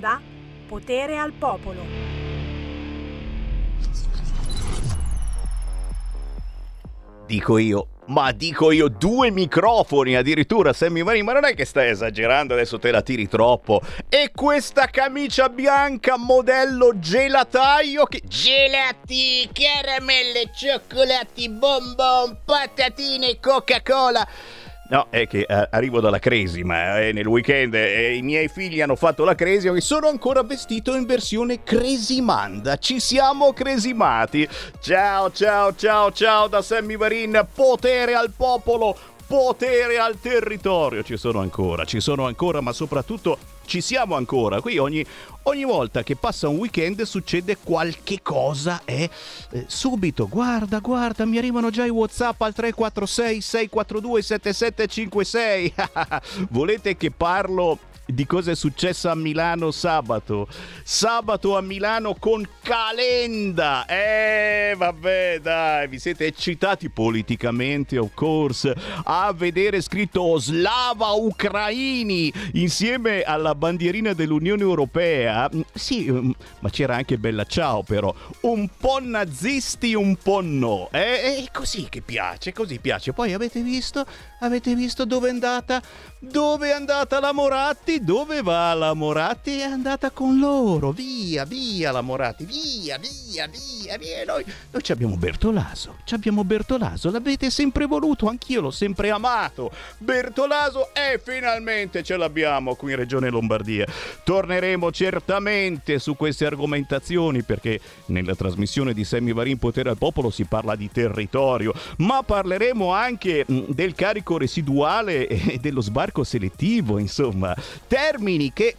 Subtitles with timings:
[0.00, 0.20] onda
[0.66, 2.08] Potere al Popolo.
[7.26, 11.90] Dico io, ma dico io, due microfoni addirittura, Sammy Marini, ma non è che stai
[11.90, 13.80] esagerando, adesso te la tiri troppo.
[14.08, 18.22] E questa camicia bianca modello gelataio che...
[18.24, 24.26] Gelati, caramelle, cioccolati, bonbon, patatine, Coca-Cola.
[24.90, 28.96] No, è che eh, arrivo dalla Cresima eh, nel weekend eh, i miei figli hanno
[28.96, 32.76] fatto la Cresima e sono ancora vestito in versione cresimanda.
[32.76, 34.48] Ci siamo cresimati.
[34.80, 37.46] Ciao, ciao, ciao, ciao da Sammy Varin.
[37.54, 38.96] Potere al popolo,
[39.28, 41.04] potere al territorio.
[41.04, 43.38] Ci sono ancora, ci sono ancora, ma soprattutto
[43.70, 44.60] ci siamo ancora.
[44.60, 45.04] Qui ogni,
[45.44, 49.08] ogni volta che passa un weekend succede qualche cosa e
[49.52, 55.74] eh, subito, guarda, guarda, mi arrivano già i WhatsApp al 346 642 7756.
[56.50, 57.78] Volete che parlo
[58.12, 60.48] di cosa è successo a Milano sabato.
[60.82, 63.86] Sabato a Milano con Calenda.
[63.86, 73.22] Eh, vabbè, dai, vi siete eccitati politicamente, of course, a vedere scritto Slava Ucraini insieme
[73.22, 75.48] alla bandierina dell'Unione Europea.
[75.72, 76.30] Sì, mm,
[76.60, 78.14] ma c'era anche Bella Ciao però.
[78.42, 80.88] Un po' nazisti, un po' no.
[80.92, 83.12] Eh, è così che piace, così piace.
[83.12, 84.06] Poi avete visto?
[84.42, 85.82] Avete visto dove è andata?
[86.18, 88.02] Dove è andata la Moratti?
[88.02, 89.58] Dove va la Moratti?
[89.58, 90.92] È andata con loro.
[90.92, 92.44] Via, via la Moratti.
[92.44, 94.24] Via, via, via, via.
[94.24, 95.96] Noi, noi ci abbiamo Bertolaso.
[96.04, 97.10] Ci abbiamo Bertolaso.
[97.10, 98.28] L'avete sempre voluto.
[98.28, 99.70] Anch'io l'ho sempre amato.
[99.98, 103.86] Bertolaso e finalmente ce l'abbiamo qui in Regione Lombardia.
[104.24, 110.44] Torneremo certamente su queste argomentazioni perché nella trasmissione di Semi Varin Potere al Popolo si
[110.44, 116.98] parla di territorio, ma parleremo anche mm, del carico residuale e dello sbarco sbarco selettivo,
[116.98, 117.54] insomma,
[117.86, 118.76] termini che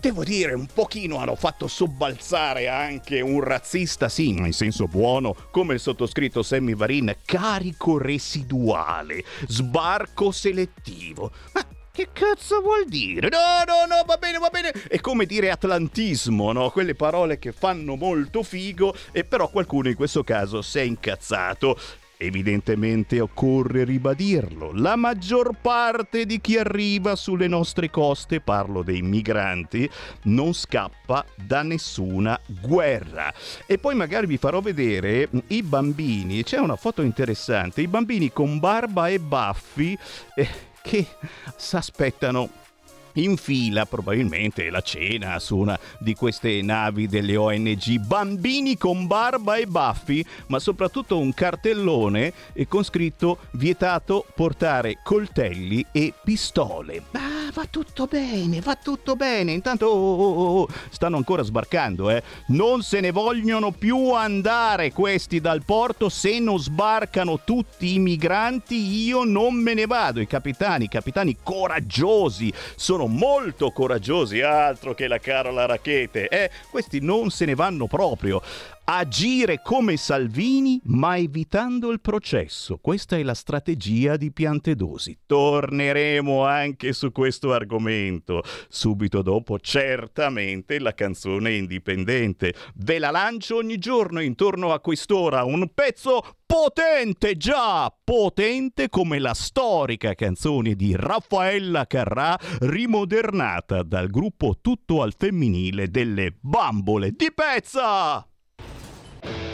[0.00, 5.74] devo dire, un pochino hanno fatto sobbalzare anche un razzista, sì, in senso buono, come
[5.74, 11.30] il sottoscritto Sammy Varin, carico residuale, sbarco selettivo.
[11.52, 13.28] Ma che cazzo vuol dire?
[13.30, 14.70] No, no, no, va bene, va bene.
[14.70, 16.70] È come dire atlantismo, no?
[16.70, 21.78] Quelle parole che fanno molto figo e però qualcuno in questo caso si è incazzato.
[22.16, 29.88] Evidentemente occorre ribadirlo, la maggior parte di chi arriva sulle nostre coste, parlo dei migranti,
[30.22, 33.32] non scappa da nessuna guerra.
[33.66, 38.58] E poi magari vi farò vedere i bambini, c'è una foto interessante, i bambini con
[38.58, 39.98] barba e baffi
[40.34, 40.48] eh,
[40.82, 41.06] che
[41.56, 42.62] si aspettano
[43.14, 49.56] in fila probabilmente la cena su una di queste navi delle ONG, bambini con barba
[49.56, 52.32] e baffi, ma soprattutto un cartellone
[52.68, 57.02] con scritto vietato portare coltelli e pistole.
[57.12, 59.52] Ah, va tutto bene, va tutto bene.
[59.52, 62.22] Intanto oh, oh, oh, oh, stanno ancora sbarcando, eh.
[62.48, 69.04] Non se ne vogliono più andare questi dal porto se non sbarcano tutti i migranti,
[69.04, 70.20] io non me ne vado.
[70.20, 76.28] I capitani, i capitani coraggiosi sono sono molto coraggiosi, altro che la Carola Rachete.
[76.28, 78.40] Eh, questi non se ne vanno proprio
[78.84, 82.78] agire come Salvini ma evitando il processo.
[82.78, 85.20] Questa è la strategia di Piantedosi.
[85.26, 92.54] Torneremo anche su questo argomento subito dopo certamente la canzone indipendente.
[92.76, 99.34] Ve la lancio ogni giorno intorno a quest'ora un pezzo potente, già potente come la
[99.34, 108.28] storica canzone di Raffaella Carrà rimodernata dal gruppo tutto al femminile delle Bambole di Pezza.
[109.24, 109.53] Thank you.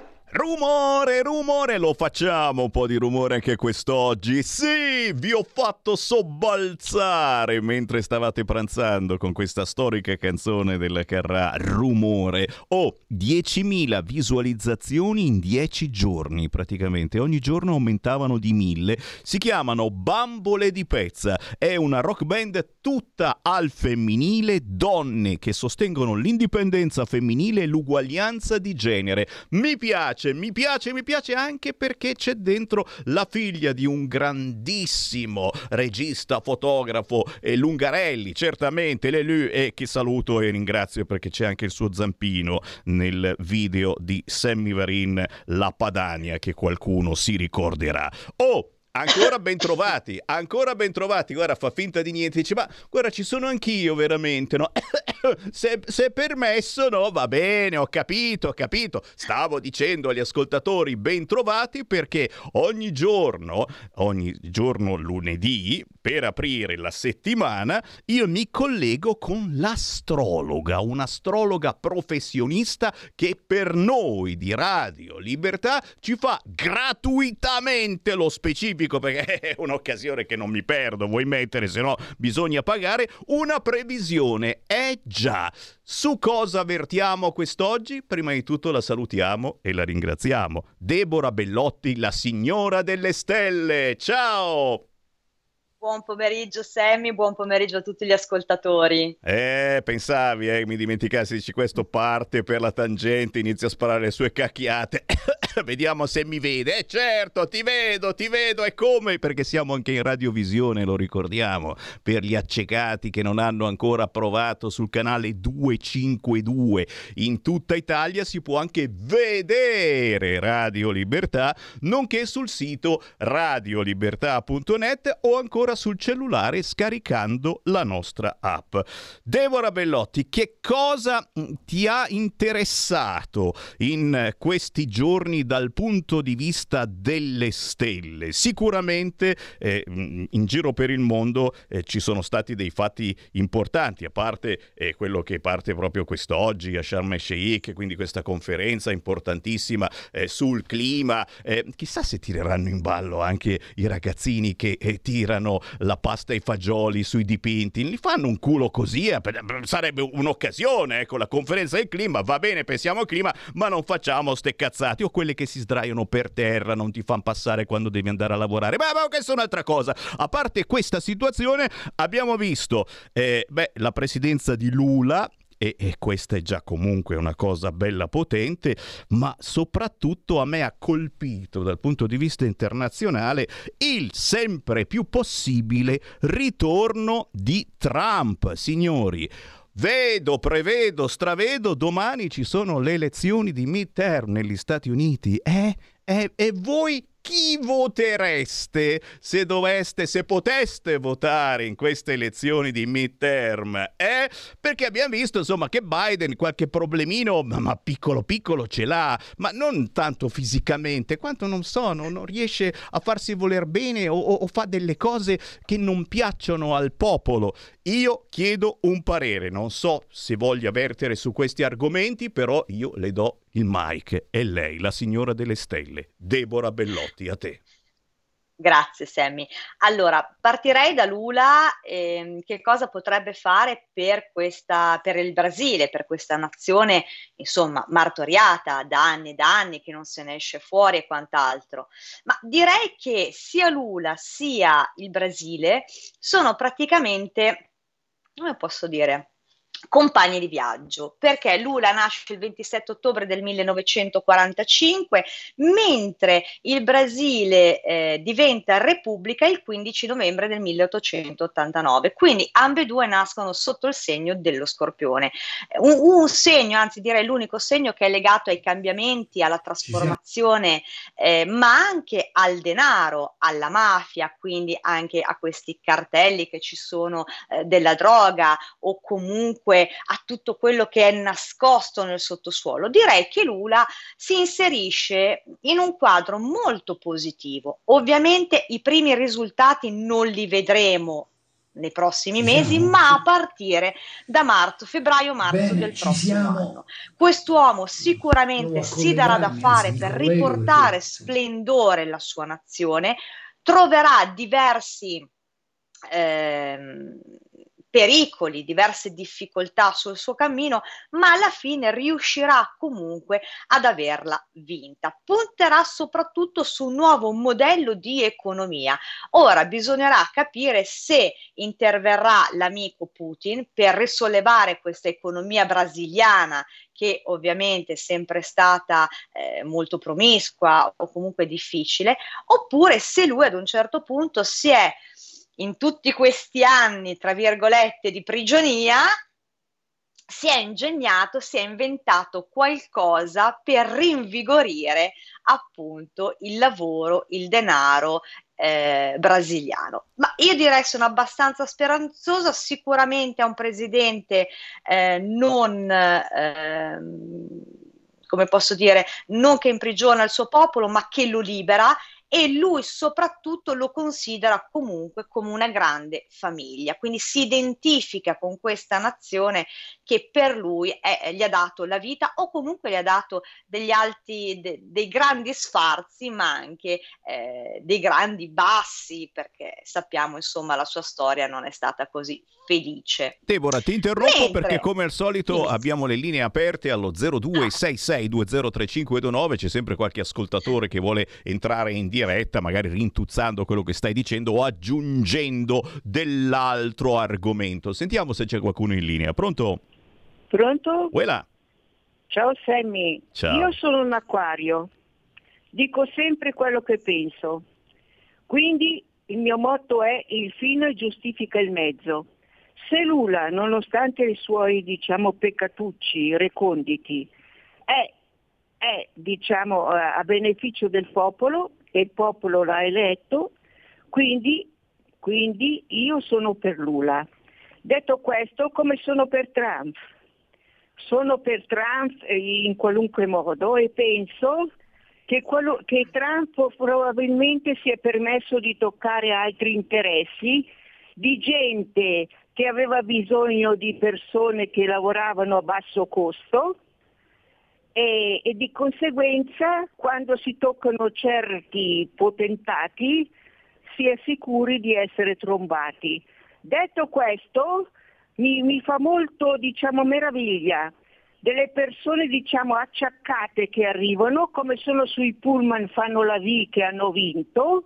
[0.33, 4.41] Rumore, rumore, lo facciamo un po' di rumore anche quest'oggi.
[4.43, 12.47] Sì, vi ho fatto sobbalzare mentre stavate pranzando con questa storica canzone della Carrà, Rumore.
[12.69, 17.19] Oh, 10.000 visualizzazioni in 10 giorni praticamente.
[17.19, 18.97] Ogni giorno aumentavano di 1000.
[19.23, 21.37] Si chiamano Bambole di Pezza.
[21.57, 28.73] È una rock band tutta al femminile, donne che sostengono l'indipendenza femminile e l'uguaglianza di
[28.73, 29.27] genere.
[29.49, 34.05] Mi piace piace, mi piace, mi piace anche perché c'è dentro la figlia di un
[34.05, 41.65] grandissimo regista, fotografo e Lungarelli, certamente Lelù e che saluto e ringrazio perché c'è anche
[41.65, 48.11] il suo zampino nel video di Sammy Varin La Padania che qualcuno si ricorderà.
[48.37, 51.33] Oh, Ancora ben trovati, ancora ben trovati.
[51.33, 52.39] Guarda, fa finta di niente.
[52.41, 54.69] Dice, ma guarda, ci sono anch'io veramente, no?
[55.49, 57.09] se, se permesso, no?
[57.09, 59.01] Va bene, ho capito, ho capito.
[59.15, 63.65] Stavo dicendo agli ascoltatori ben trovati perché ogni giorno,
[63.95, 73.37] ogni giorno lunedì, per aprire la settimana, io mi collego con l'astrologa, un'astrologa professionista che
[73.45, 80.49] per noi di Radio Libertà ci fa gratuitamente lo specifico perché è un'occasione che non
[80.49, 84.61] mi perdo, vuoi mettere, se no bisogna pagare, una previsione.
[84.65, 85.51] Eh già,
[85.81, 88.01] su cosa avvertiamo quest'oggi?
[88.03, 90.65] Prima di tutto la salutiamo e la ringraziamo.
[90.77, 93.95] Deborah Bellotti, la signora delle stelle.
[93.97, 94.90] Ciao!
[95.81, 99.17] Buon pomeriggio Sammy, buon pomeriggio a tutti gli ascoltatori.
[99.19, 104.11] Eh, pensavi, eh, mi dimenticassi, dici questo parte per la tangente, inizia a sparare le
[104.11, 105.05] sue cacchiate.
[105.65, 106.77] Vediamo se mi vede.
[106.77, 108.63] Eh certo, ti vedo, ti vedo.
[108.63, 109.17] E come?
[109.17, 114.69] Perché siamo anche in radiovisione, lo ricordiamo, per gli accecati che non hanno ancora provato
[114.69, 116.87] sul canale 252.
[117.15, 125.70] In tutta Italia si può anche vedere Radio Libertà, nonché sul sito radiolibertà.net o ancora
[125.75, 128.75] sul cellulare scaricando la nostra app.
[129.23, 136.85] Deborah Bellotti, che cosa mm, ti ha interessato in questi giorni dal punto di vista
[136.85, 138.31] delle stelle.
[138.31, 144.09] Sicuramente eh, in giro per il mondo eh, ci sono stati dei fatti importanti, a
[144.09, 149.89] parte eh, quello che parte proprio quest'oggi a Sharm el Sheikh, quindi questa conferenza importantissima
[150.11, 151.27] eh, sul clima.
[151.43, 154.99] Eh, chissà se tireranno in ballo anche i ragazzini che eh,
[155.79, 157.87] la pasta ai fagioli sui dipinti.
[157.87, 159.11] Li fanno un culo così,
[159.63, 164.35] sarebbe un'occasione, ecco, la conferenza del clima, va bene, pensiamo al clima, ma non facciamo
[164.35, 168.09] ste cazzate o quelle che si sdraiano per terra, non ti fanno passare quando devi
[168.09, 168.77] andare a lavorare.
[168.77, 169.95] Ma, ma questa è un'altra cosa.
[170.17, 175.29] A parte questa situazione, abbiamo visto eh, beh, la presidenza di Lula
[175.63, 178.75] e, e, questa è già comunque una cosa bella potente,
[179.09, 186.01] ma soprattutto a me ha colpito dal punto di vista internazionale il sempre più possibile
[186.21, 189.29] ritorno di Trump, signori.
[189.73, 195.35] Vedo, prevedo, stravedo, domani ci sono le elezioni di midterm negli Stati Uniti.
[195.37, 195.75] Eh?
[196.03, 203.75] E, e voi chi votereste se doveste, se poteste votare in queste elezioni di midterm?
[203.95, 204.29] Eh?
[204.59, 209.91] Perché abbiamo visto, insomma, che Biden qualche problemino, ma piccolo piccolo ce l'ha, ma non
[209.91, 214.47] tanto fisicamente, quanto non so, non, non riesce a farsi voler bene o, o, o
[214.47, 217.55] fa delle cose che non piacciono al popolo.
[217.83, 223.11] Io chiedo un parere, non so se voglia vertere su questi argomenti, però io le
[223.11, 227.61] do il mic è lei, la signora delle stelle, Deborah Bellotti, a te.
[228.61, 229.47] Grazie Sammy.
[229.79, 236.05] Allora, partirei da Lula, ehm, che cosa potrebbe fare per, questa, per il Brasile, per
[236.05, 237.05] questa nazione,
[237.37, 241.87] insomma, martoriata da anni e da anni, che non se ne esce fuori e quant'altro.
[242.25, 245.85] Ma direi che sia Lula sia il Brasile
[246.19, 247.71] sono praticamente,
[248.35, 249.31] come posso dire,
[249.87, 255.23] compagni di viaggio, perché Lula nasce il 27 ottobre del 1945,
[255.55, 262.13] mentre il Brasile eh, diventa repubblica il 15 novembre del 1889.
[262.13, 265.31] Quindi ambedue nascono sotto il segno dello scorpione.
[265.79, 270.83] Un, un segno, anzi direi l'unico segno che è legato ai cambiamenti, alla trasformazione,
[271.15, 277.25] eh, ma anche al denaro, alla mafia, quindi anche a questi cartelli che ci sono
[277.49, 283.27] eh, della droga o comunque comunque a tutto quello che è nascosto nel sottosuolo, direi
[283.29, 283.85] che Lula
[284.15, 287.79] si inserisce in un quadro molto positivo.
[287.85, 291.27] Ovviamente i primi risultati non li vedremo
[291.73, 296.57] nei prossimi mesi, siamo, ma a partire da marzo, febbraio-marzo del prossimo siamo.
[296.57, 296.85] anno.
[297.15, 303.15] Quest'uomo sicuramente si darà da fare per riportare splendore alla sua nazione,
[303.61, 305.25] troverà diversi
[306.09, 306.77] eh,
[307.91, 310.81] pericoli, diverse difficoltà sul suo cammino,
[311.11, 315.15] ma alla fine riuscirà comunque ad averla vinta.
[315.23, 318.97] Punterà soprattutto su un nuovo modello di economia.
[319.31, 326.65] Ora bisognerà capire se interverrà l'amico Putin per risollevare questa economia brasiliana
[327.01, 333.55] che ovviamente è sempre stata eh, molto promiscua o comunque difficile, oppure se lui ad
[333.55, 334.93] un certo punto si è
[335.55, 338.97] in tutti questi anni, tra virgolette, di prigionia,
[340.25, 348.21] si è ingegnato, si è inventato qualcosa per rinvigorire appunto il lavoro, il denaro
[348.55, 350.05] eh, brasiliano.
[350.15, 354.47] Ma io direi sono abbastanza speranzosa, sicuramente è un presidente
[354.83, 355.91] eh, non...
[355.91, 356.99] Eh,
[358.31, 361.93] come posso dire, non che imprigiona il suo popolo, ma che lo libera
[362.33, 368.99] e lui soprattutto lo considera comunque come una grande famiglia, quindi si identifica con questa
[368.99, 369.67] nazione
[370.01, 373.91] che per lui è, gli ha dato la vita o comunque gli ha dato degli
[373.91, 380.85] alti, de, dei grandi sfarzi, ma anche eh, dei grandi bassi, perché sappiamo insomma la
[380.85, 383.39] sua storia non è stata così felice.
[383.41, 384.61] Deborah, ti interrompo Mentre...
[384.61, 385.71] perché come al solito yes.
[385.71, 392.19] abbiamo le linee aperte allo 0266203529, c'è sempre qualche ascoltatore che vuole entrare in diretta,
[392.61, 397.93] magari rintuzzando quello che stai dicendo o aggiungendo dell'altro argomento.
[397.93, 399.33] Sentiamo se c'è qualcuno in linea.
[399.33, 399.79] Pronto?
[400.47, 401.09] Pronto?
[401.11, 401.45] Uela.
[402.27, 403.21] Ciao Sammy.
[403.31, 403.59] Ciao.
[403.59, 404.89] Io sono un acquario.
[405.69, 407.63] Dico sempre quello che penso.
[408.45, 412.25] Quindi il mio motto è il fine giustifica il mezzo.
[412.89, 417.27] Se Lula, nonostante i suoi diciamo, peccatucci reconditi,
[417.85, 418.11] è,
[418.77, 423.51] è diciamo, a beneficio del popolo e il popolo l'ha eletto,
[424.09, 424.69] quindi,
[425.19, 427.25] quindi io sono per Lula.
[427.81, 429.95] Detto questo, come sono per Trump?
[430.95, 434.69] Sono per Trump in qualunque modo e penso
[435.25, 440.65] che, quello, che Trump probabilmente si è permesso di toccare altri interessi
[441.13, 446.77] di gente che aveva bisogno di persone che lavoravano a basso costo
[447.93, 453.29] e, e di conseguenza quando si toccano certi potentati
[453.95, 456.21] si è sicuri di essere trombati.
[456.61, 457.89] Detto questo,
[458.35, 460.91] mi, mi fa molto diciamo, meraviglia
[461.39, 467.11] delle persone diciamo, acciaccate che arrivano, come sono sui pullman fanno la V che hanno
[467.11, 467.85] vinto,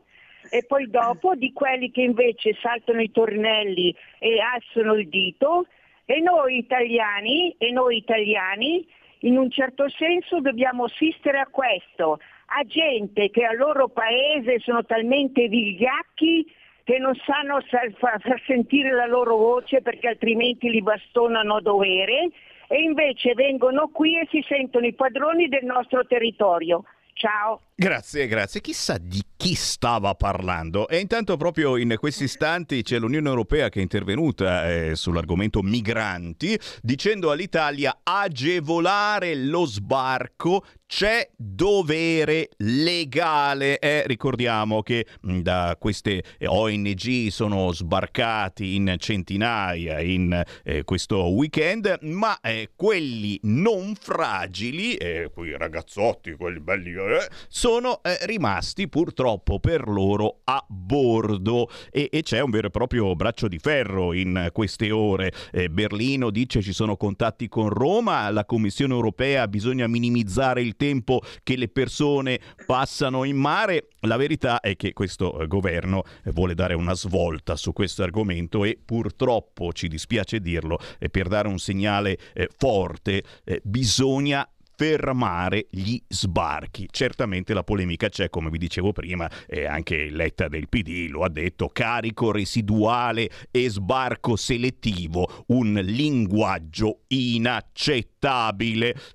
[0.52, 5.68] e poi dopo di quelli che invece saltano i tornelli e alzano il dito
[6.06, 8.86] e noi italiani, e noi italiani
[9.20, 14.84] in un certo senso dobbiamo assistere a questo, a gente che al loro paese sono
[14.86, 16.46] talmente vigliacchi
[16.84, 17.60] che non sanno
[17.98, 22.30] far sentire la loro voce perché altrimenti li bastonano a dovere
[22.68, 26.84] e invece vengono qui e si sentono i padroni del nostro territorio.
[27.14, 27.62] Ciao.
[27.78, 28.62] Grazie, grazie.
[28.62, 30.88] Chissà di chi stava parlando.
[30.88, 36.58] E intanto proprio in questi istanti c'è l'Unione Europea che è intervenuta eh, sull'argomento migranti
[36.82, 43.80] dicendo all'Italia agevolare lo sbarco c'è dovere legale.
[43.80, 51.98] Eh, ricordiamo che mh, da queste ONG sono sbarcati in centinaia in eh, questo weekend,
[52.02, 57.28] ma eh, quelli non fragili, eh, quei ragazzotti, quelli belli, eh,
[57.66, 63.16] sono eh, rimasti purtroppo per loro a bordo e, e, c'è un vero e proprio
[63.16, 65.34] braccio di ferro in queste ore.
[65.52, 71.22] Eh, Berlino dice ci sono contatti con Roma, la Commissione europea bisogna minimizzare il tempo
[71.42, 73.88] che le persone passano in mare.
[74.02, 78.64] La verità è che questo eh, governo eh, vuole dare una svolta su questo argomento
[78.64, 80.78] e purtroppo, ci dispiace dirlo,
[81.10, 83.24] per dare un segnale eh, forte
[83.64, 86.88] bisogna fermare gli sbarchi.
[86.90, 91.30] Certamente la polemica c'è, come vi dicevo prima, e anche Letta del PD lo ha
[91.30, 98.15] detto, carico residuale e sbarco selettivo, un linguaggio inaccettabile.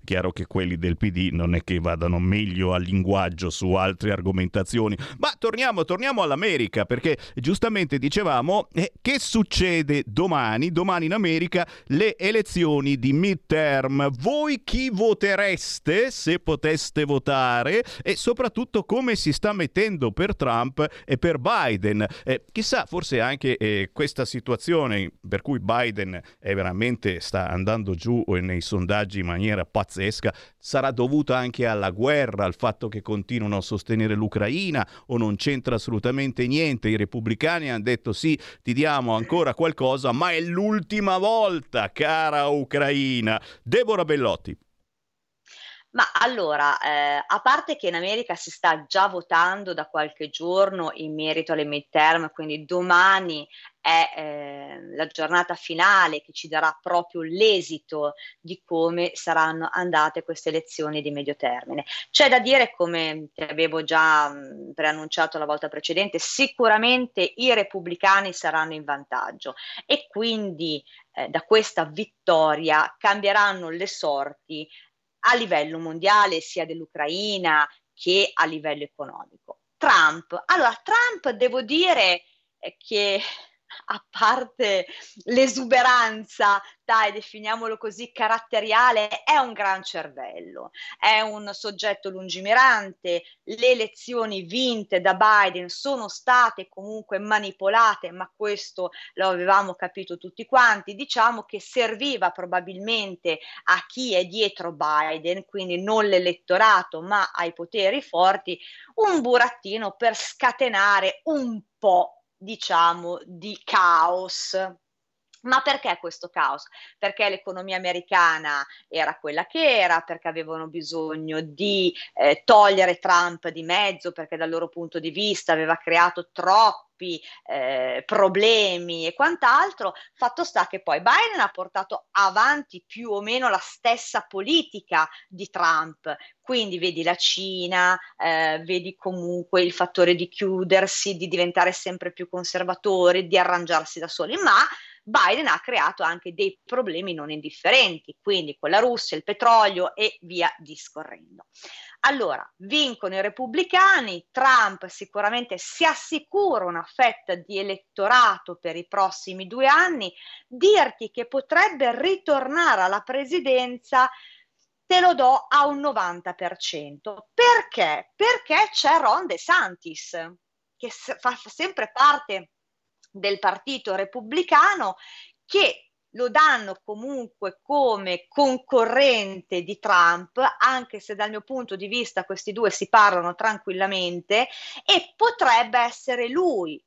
[0.04, 4.96] Chiaro che quelli del PD non è che vadano meglio al linguaggio su altre argomentazioni,
[5.18, 12.16] ma torniamo, torniamo all'America, perché giustamente dicevamo eh, che succede domani, domani in America, le
[12.16, 14.10] elezioni di midterm.
[14.18, 15.38] Voi chi voterete?
[15.40, 22.04] fareste se poteste votare e soprattutto come si sta mettendo per Trump e per Biden.
[22.24, 28.22] Eh, chissà, forse anche eh, questa situazione per cui Biden è veramente sta andando giù
[28.26, 33.60] nei sondaggi in maniera pazzesca sarà dovuta anche alla guerra, al fatto che continuano a
[33.60, 36.88] sostenere l'Ucraina o non c'entra assolutamente niente.
[36.88, 43.40] I repubblicani hanno detto sì, ti diamo ancora qualcosa, ma è l'ultima volta, cara Ucraina.
[43.62, 44.56] Deborah Bellotti.
[45.92, 50.92] Ma allora, eh, a parte che in America si sta già votando da qualche giorno
[50.94, 53.44] in merito alle midterm, quindi domani
[53.80, 60.50] è eh, la giornata finale che ci darà proprio l'esito di come saranno andate queste
[60.50, 61.84] elezioni di medio termine.
[62.10, 64.32] C'è da dire, come ti avevo già
[64.72, 69.54] preannunciato la volta precedente, sicuramente i repubblicani saranno in vantaggio
[69.86, 74.68] e quindi eh, da questa vittoria cambieranno le sorti
[75.20, 79.60] a livello mondiale, sia dell'Ucraina che a livello economico.
[79.76, 82.22] Trump, allora Trump devo dire
[82.58, 83.20] eh, che
[83.86, 84.86] a parte
[85.24, 94.42] l'esuberanza, dai, definiamolo così, caratteriale, è un gran cervello, è un soggetto lungimirante, le elezioni
[94.42, 101.44] vinte da Biden sono state comunque manipolate, ma questo lo avevamo capito tutti quanti, diciamo
[101.44, 108.58] che serviva probabilmente a chi è dietro Biden, quindi non l'elettorato, ma ai poteri forti,
[108.94, 114.56] un burattino per scatenare un po' diciamo, di caos.
[115.42, 116.66] Ma perché questo caos?
[116.98, 123.62] Perché l'economia americana era quella che era, perché avevano bisogno di eh, togliere Trump di
[123.62, 129.94] mezzo, perché dal loro punto di vista aveva creato troppi eh, problemi e quant'altro.
[130.12, 135.48] Fatto sta che poi Biden ha portato avanti più o meno la stessa politica di
[135.48, 142.12] Trump, quindi vedi la Cina, eh, vedi comunque il fattore di chiudersi, di diventare sempre
[142.12, 144.58] più conservatori, di arrangiarsi da soli, ma
[145.10, 150.16] Biden ha creato anche dei problemi non indifferenti, quindi con la Russia, il petrolio e
[150.20, 151.46] via discorrendo.
[152.04, 159.46] Allora, vincono i repubblicani, Trump sicuramente si assicura una fetta di elettorato per i prossimi
[159.46, 160.10] due anni,
[160.46, 164.08] dirti che potrebbe ritornare alla presidenza
[164.86, 167.16] te lo do a un 90%.
[167.34, 168.12] Perché?
[168.16, 170.10] Perché c'è Ron DeSantis,
[170.76, 172.50] che fa sempre parte
[173.10, 174.96] del partito repubblicano
[175.44, 182.24] che lo danno comunque come concorrente di Trump, anche se dal mio punto di vista
[182.24, 184.48] questi due si parlano tranquillamente,
[184.84, 186.82] e potrebbe essere lui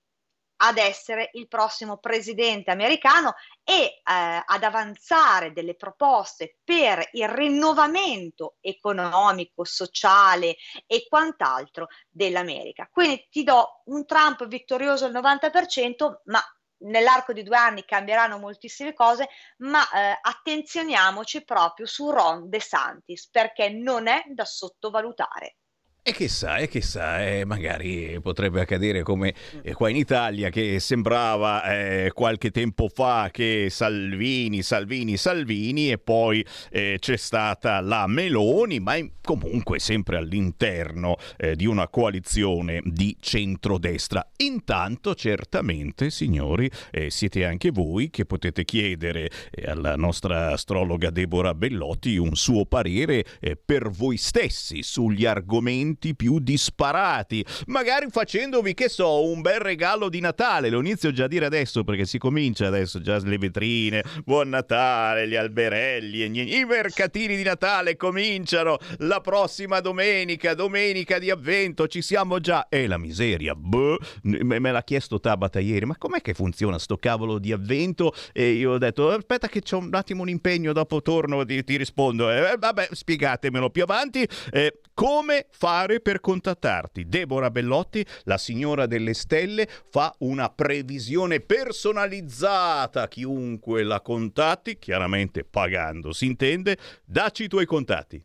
[0.57, 8.55] ad essere il prossimo presidente americano e eh, ad avanzare delle proposte per il rinnovamento
[8.61, 12.89] economico, sociale e quant'altro dell'America.
[12.91, 16.41] Quindi ti do un Trump vittorioso al 90%, ma
[16.83, 23.69] nell'arco di due anni cambieranno moltissime cose, ma eh, attenzioniamoci proprio su Ron DeSantis perché
[23.69, 25.57] non è da sottovalutare.
[26.05, 31.63] E chissà, e chissà, eh, magari potrebbe accadere come eh, qua in Italia che sembrava
[31.63, 38.81] eh, qualche tempo fa che Salvini, Salvini, Salvini e poi eh, c'è stata la Meloni,
[38.81, 44.29] ma in, comunque sempre all'interno eh, di una coalizione di centrodestra.
[44.39, 49.29] Intanto certamente, signori, eh, siete anche voi che potete chiedere
[49.65, 53.23] alla nostra astrologa Deborah Bellotti un suo parere
[53.63, 60.09] per voi stessi sugli argomenti momenti più disparati, magari facendovi, che so, un bel regalo
[60.09, 64.03] di Natale, lo inizio già a dire adesso perché si comincia adesso, già le vetrine,
[64.25, 68.77] buon Natale, gli alberelli, i mercatini di Natale cominciano.
[68.99, 74.71] La prossima domenica, domenica di avvento, ci siamo già, e la miseria, boh, me, me
[74.71, 78.13] l'ha chiesto Tabata ieri, ma com'è che funziona sto cavolo di avvento?
[78.31, 81.77] E io ho detto, aspetta che c'ho un attimo un impegno, dopo torno, ti, ti
[81.77, 87.07] rispondo, eh, vabbè, spiegatemelo più avanti, eh, come fare per contattarti?
[87.07, 93.07] Deborah Bellotti, la signora delle stelle, fa una previsione personalizzata.
[93.07, 98.23] Chiunque la contatti, chiaramente pagando, si intende, dacci i tuoi contatti.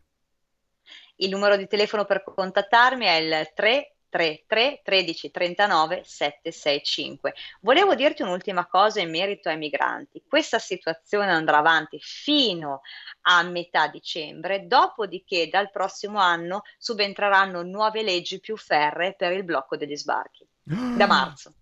[1.17, 7.33] Il numero di telefono per contattarmi è il 3 33 13 39 765.
[7.61, 10.23] Volevo dirti un'ultima cosa in merito ai migranti.
[10.27, 12.81] Questa situazione andrà avanti fino
[13.21, 19.77] a metà dicembre, dopodiché dal prossimo anno subentreranno nuove leggi più ferre per il blocco
[19.77, 20.47] degli sbarchi.
[20.63, 21.53] Da marzo.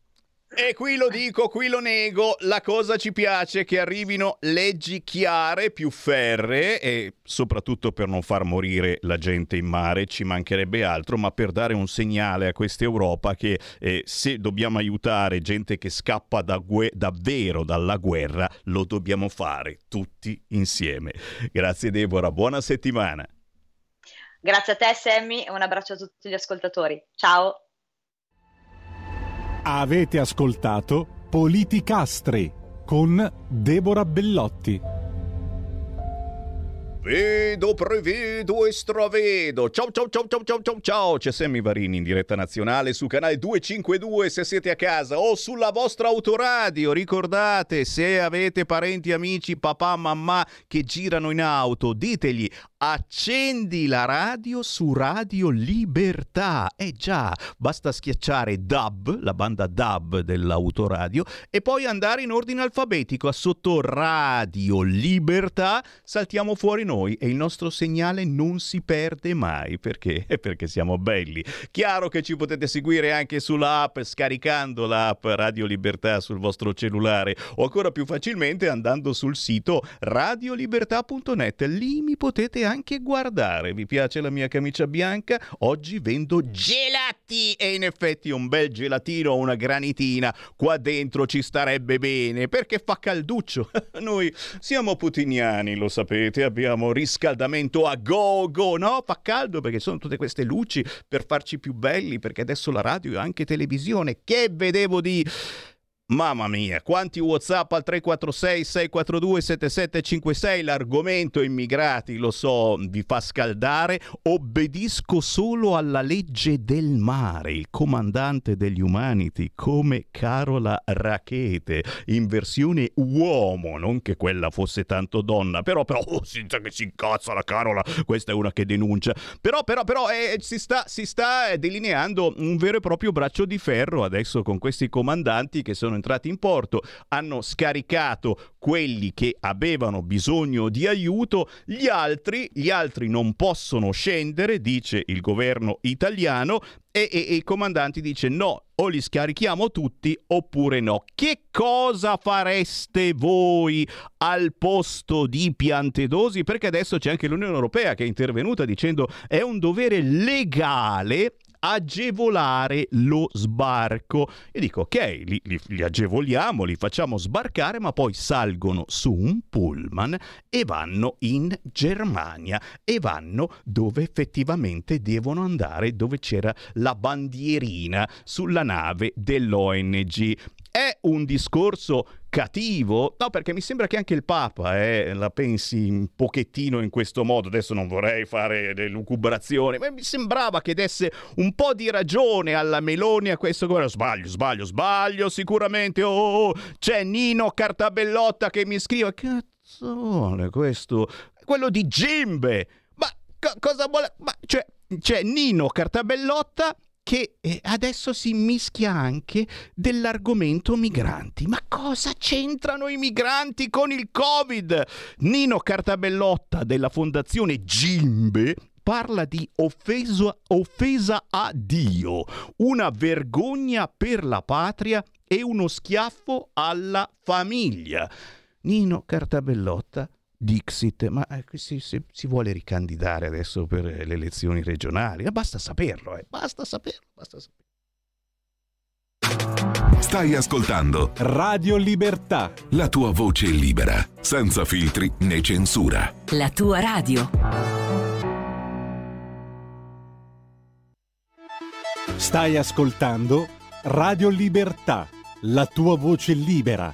[0.49, 5.71] E qui lo dico, qui lo nego, la cosa ci piace che arrivino leggi chiare,
[5.71, 11.17] più ferree e soprattutto per non far morire la gente in mare, ci mancherebbe altro,
[11.17, 15.89] ma per dare un segnale a questa Europa che eh, se dobbiamo aiutare gente che
[15.89, 21.11] scappa da gue- davvero dalla guerra, lo dobbiamo fare tutti insieme.
[21.51, 23.27] Grazie Deborah, buona settimana.
[24.39, 27.03] Grazie a te Sammy e un abbraccio a tutti gli ascoltatori.
[27.15, 27.66] Ciao.
[29.69, 32.49] Avete ascoltato Politicastri
[32.85, 34.96] con Deborah Bellotti.
[37.07, 39.69] Vedo, prevedo e stravedo.
[39.69, 41.17] Ciao ciao ciao ciao ciao ciao ciao.
[41.17, 45.71] C'è Sammy Varini in diretta nazionale su canale 252 se siete a casa o sulla
[45.71, 46.91] vostra autoradio.
[46.91, 54.61] Ricordate, se avete parenti, amici, papà, mamma che girano in auto, ditegli accendi la radio
[54.61, 56.69] su Radio Libertà.
[56.75, 63.31] Eh già, basta schiacciare DAB, la banda DAB dell'autoradio, e poi andare in ordine alfabetico
[63.31, 65.81] sotto Radio Libertà.
[66.03, 69.77] Saltiamo fuori noi e il nostro segnale non si perde mai.
[69.77, 70.25] Perché?
[70.41, 71.43] Perché siamo belli.
[71.69, 77.35] Chiaro che ci potete seguire anche sulla app scaricando l'app Radio Libertà sul vostro cellulare
[77.55, 81.61] o ancora più facilmente andando sul sito radiolibertà.net.
[81.63, 83.73] Lì mi potete anche guardare.
[83.73, 85.39] Vi piace la mia camicia bianca?
[85.59, 91.41] Oggi vendo gelati e in effetti un bel gelatino o una granitina qua dentro ci
[91.41, 93.69] starebbe bene perché fa calduccio.
[93.99, 99.03] Noi siamo putiniani, lo sapete, abbiamo riscaldamento a go go, no?
[99.05, 103.13] Fa caldo perché sono tutte queste luci per farci più belli perché adesso la radio
[103.13, 104.19] è anche televisione.
[104.23, 105.25] Che vedevo di
[106.09, 113.99] Mamma mia, quanti WhatsApp al 346 642 7756, l'argomento immigrati, lo so, vi fa scaldare.
[114.21, 122.91] Obbedisco solo alla legge del mare, il comandante degli Humanity, come Carola Rachete, in versione
[122.95, 127.43] uomo, non che quella fosse tanto donna, però, però, oh, senza che si incazza la
[127.43, 129.13] Carola, questa è una che denuncia.
[129.41, 133.57] Però, però, però, eh, si, sta, si sta delineando un vero e proprio braccio di
[133.57, 140.01] ferro adesso con questi comandanti che sono entrati in porto, hanno scaricato quelli che avevano
[140.01, 146.61] bisogno di aiuto, gli altri, gli altri non possono scendere, dice il governo italiano,
[146.97, 151.03] e, e, e i comandanti dice no, o li scarichiamo tutti oppure no.
[151.13, 156.43] Che cosa fareste voi al posto di Piantedosi?
[156.43, 162.87] Perché adesso c'è anche l'Unione Europea che è intervenuta dicendo è un dovere legale agevolare
[162.91, 164.29] lo sbarco.
[164.51, 169.41] E dico, ok, li, li, li, agevoliamo, li facciamo sbarcare, ma poi salgono su un
[169.49, 170.17] pullman
[170.49, 178.63] e vanno in Germania e vanno dove effettivamente devono andare, dove c'era la bandierina sulla
[178.63, 180.37] nave dell'ONG.
[180.71, 183.15] È un discorso cattivo?
[183.17, 187.23] No, perché mi sembra che anche il Papa eh, la pensi un pochettino in questo
[187.23, 187.47] modo.
[187.47, 192.79] Adesso non vorrei fare lucubrazioni, ma mi sembrava che desse un po' di ragione alla
[192.79, 193.89] Meloni a questo governo.
[193.89, 196.03] Sbaglio, sbaglio, sbaglio sicuramente.
[196.03, 196.53] Oh, oh, oh.
[196.79, 199.13] c'è Nino Cartabellotta che mi scrive.
[199.13, 201.09] Cazzone questo,
[201.43, 202.67] quello di Gimbe.
[202.95, 203.07] Ma
[203.39, 204.13] co- cosa vuole?
[204.19, 204.65] Ma cioè,
[204.99, 206.75] c'è Nino Cartabellotta
[207.07, 211.47] che eh, adesso si mischia anche dell'argomento migranti.
[211.47, 214.83] Ma cosa c'entrano i migranti con il Covid?
[215.19, 222.25] Nino Cartabellotta della Fondazione Gimbe parla di offesa, offesa a Dio,
[222.57, 228.11] una vergogna per la patria e uno schiaffo alla famiglia.
[228.63, 235.23] Nino Cartabellotta Dixit, ma eh, si, si, si, vuole ricandidare adesso per le elezioni regionali?
[235.23, 236.25] Ma basta saperlo, eh.
[236.29, 237.65] basta saperlo, basta saperlo.
[239.99, 242.53] Stai ascoltando Radio Libertà.
[242.69, 246.13] La tua voce libera, senza filtri né censura.
[246.27, 247.29] La tua radio.
[252.15, 253.47] Stai ascoltando
[253.83, 255.09] Radio Libertà.
[255.41, 256.93] La tua voce libera,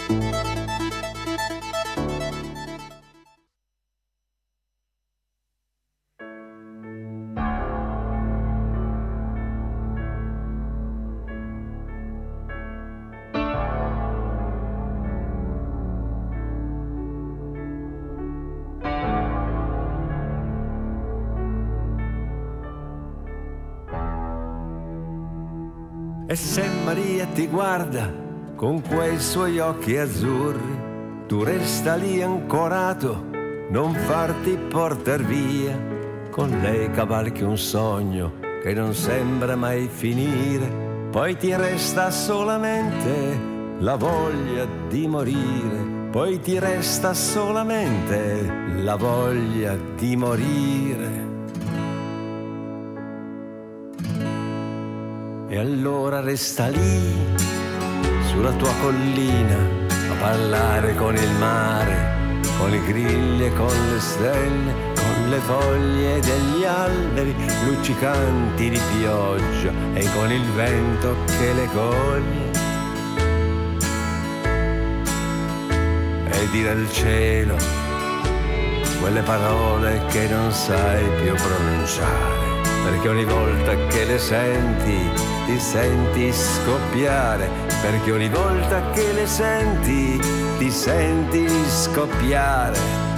[26.31, 28.09] E se Maria ti guarda
[28.55, 33.25] con quei suoi occhi azzurri, tu resta lì ancorato,
[33.69, 35.77] non farti portar via.
[36.29, 43.37] Con lei cavalchi un sogno che non sembra mai finire, poi ti resta solamente
[43.79, 51.30] la voglia di morire, poi ti resta solamente la voglia di morire.
[55.51, 57.13] E allora resta lì,
[58.29, 59.57] sulla tua collina,
[60.09, 66.21] a parlare con il mare, con i grilli e con le stelle, con le foglie
[66.21, 67.35] degli alberi
[67.65, 72.51] luccicanti di pioggia e con il vento che le coglie.
[76.31, 77.57] E dire al cielo
[79.01, 82.50] quelle parole che non sai più pronunciare
[82.83, 85.09] perché ogni volta che le senti
[85.45, 87.49] ti senti scoppiare,
[87.81, 90.19] perché ogni volta che le senti
[90.57, 93.09] ti senti scoppiare.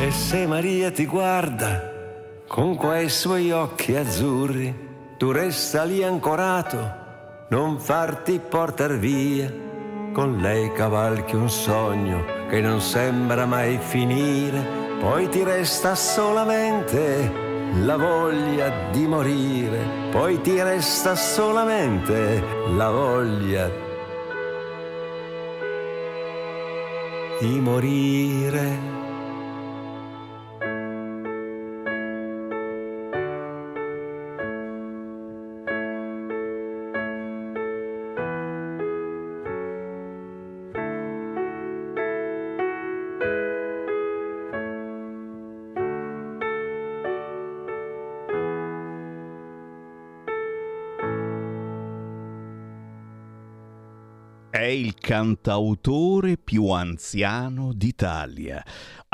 [0.00, 1.92] E se Maria ti guarda
[2.46, 4.92] con quei suoi occhi azzurri,
[5.24, 6.76] tu resta lì ancorato,
[7.48, 9.50] non farti portar via.
[10.12, 14.62] Con lei cavalchi un sogno che non sembra mai finire,
[15.00, 17.32] poi ti resta solamente
[17.80, 22.42] la voglia di morire, poi ti resta solamente
[22.76, 23.70] la voglia
[27.40, 29.03] di morire.
[54.72, 58.64] Il cantautore più anziano d'Italia.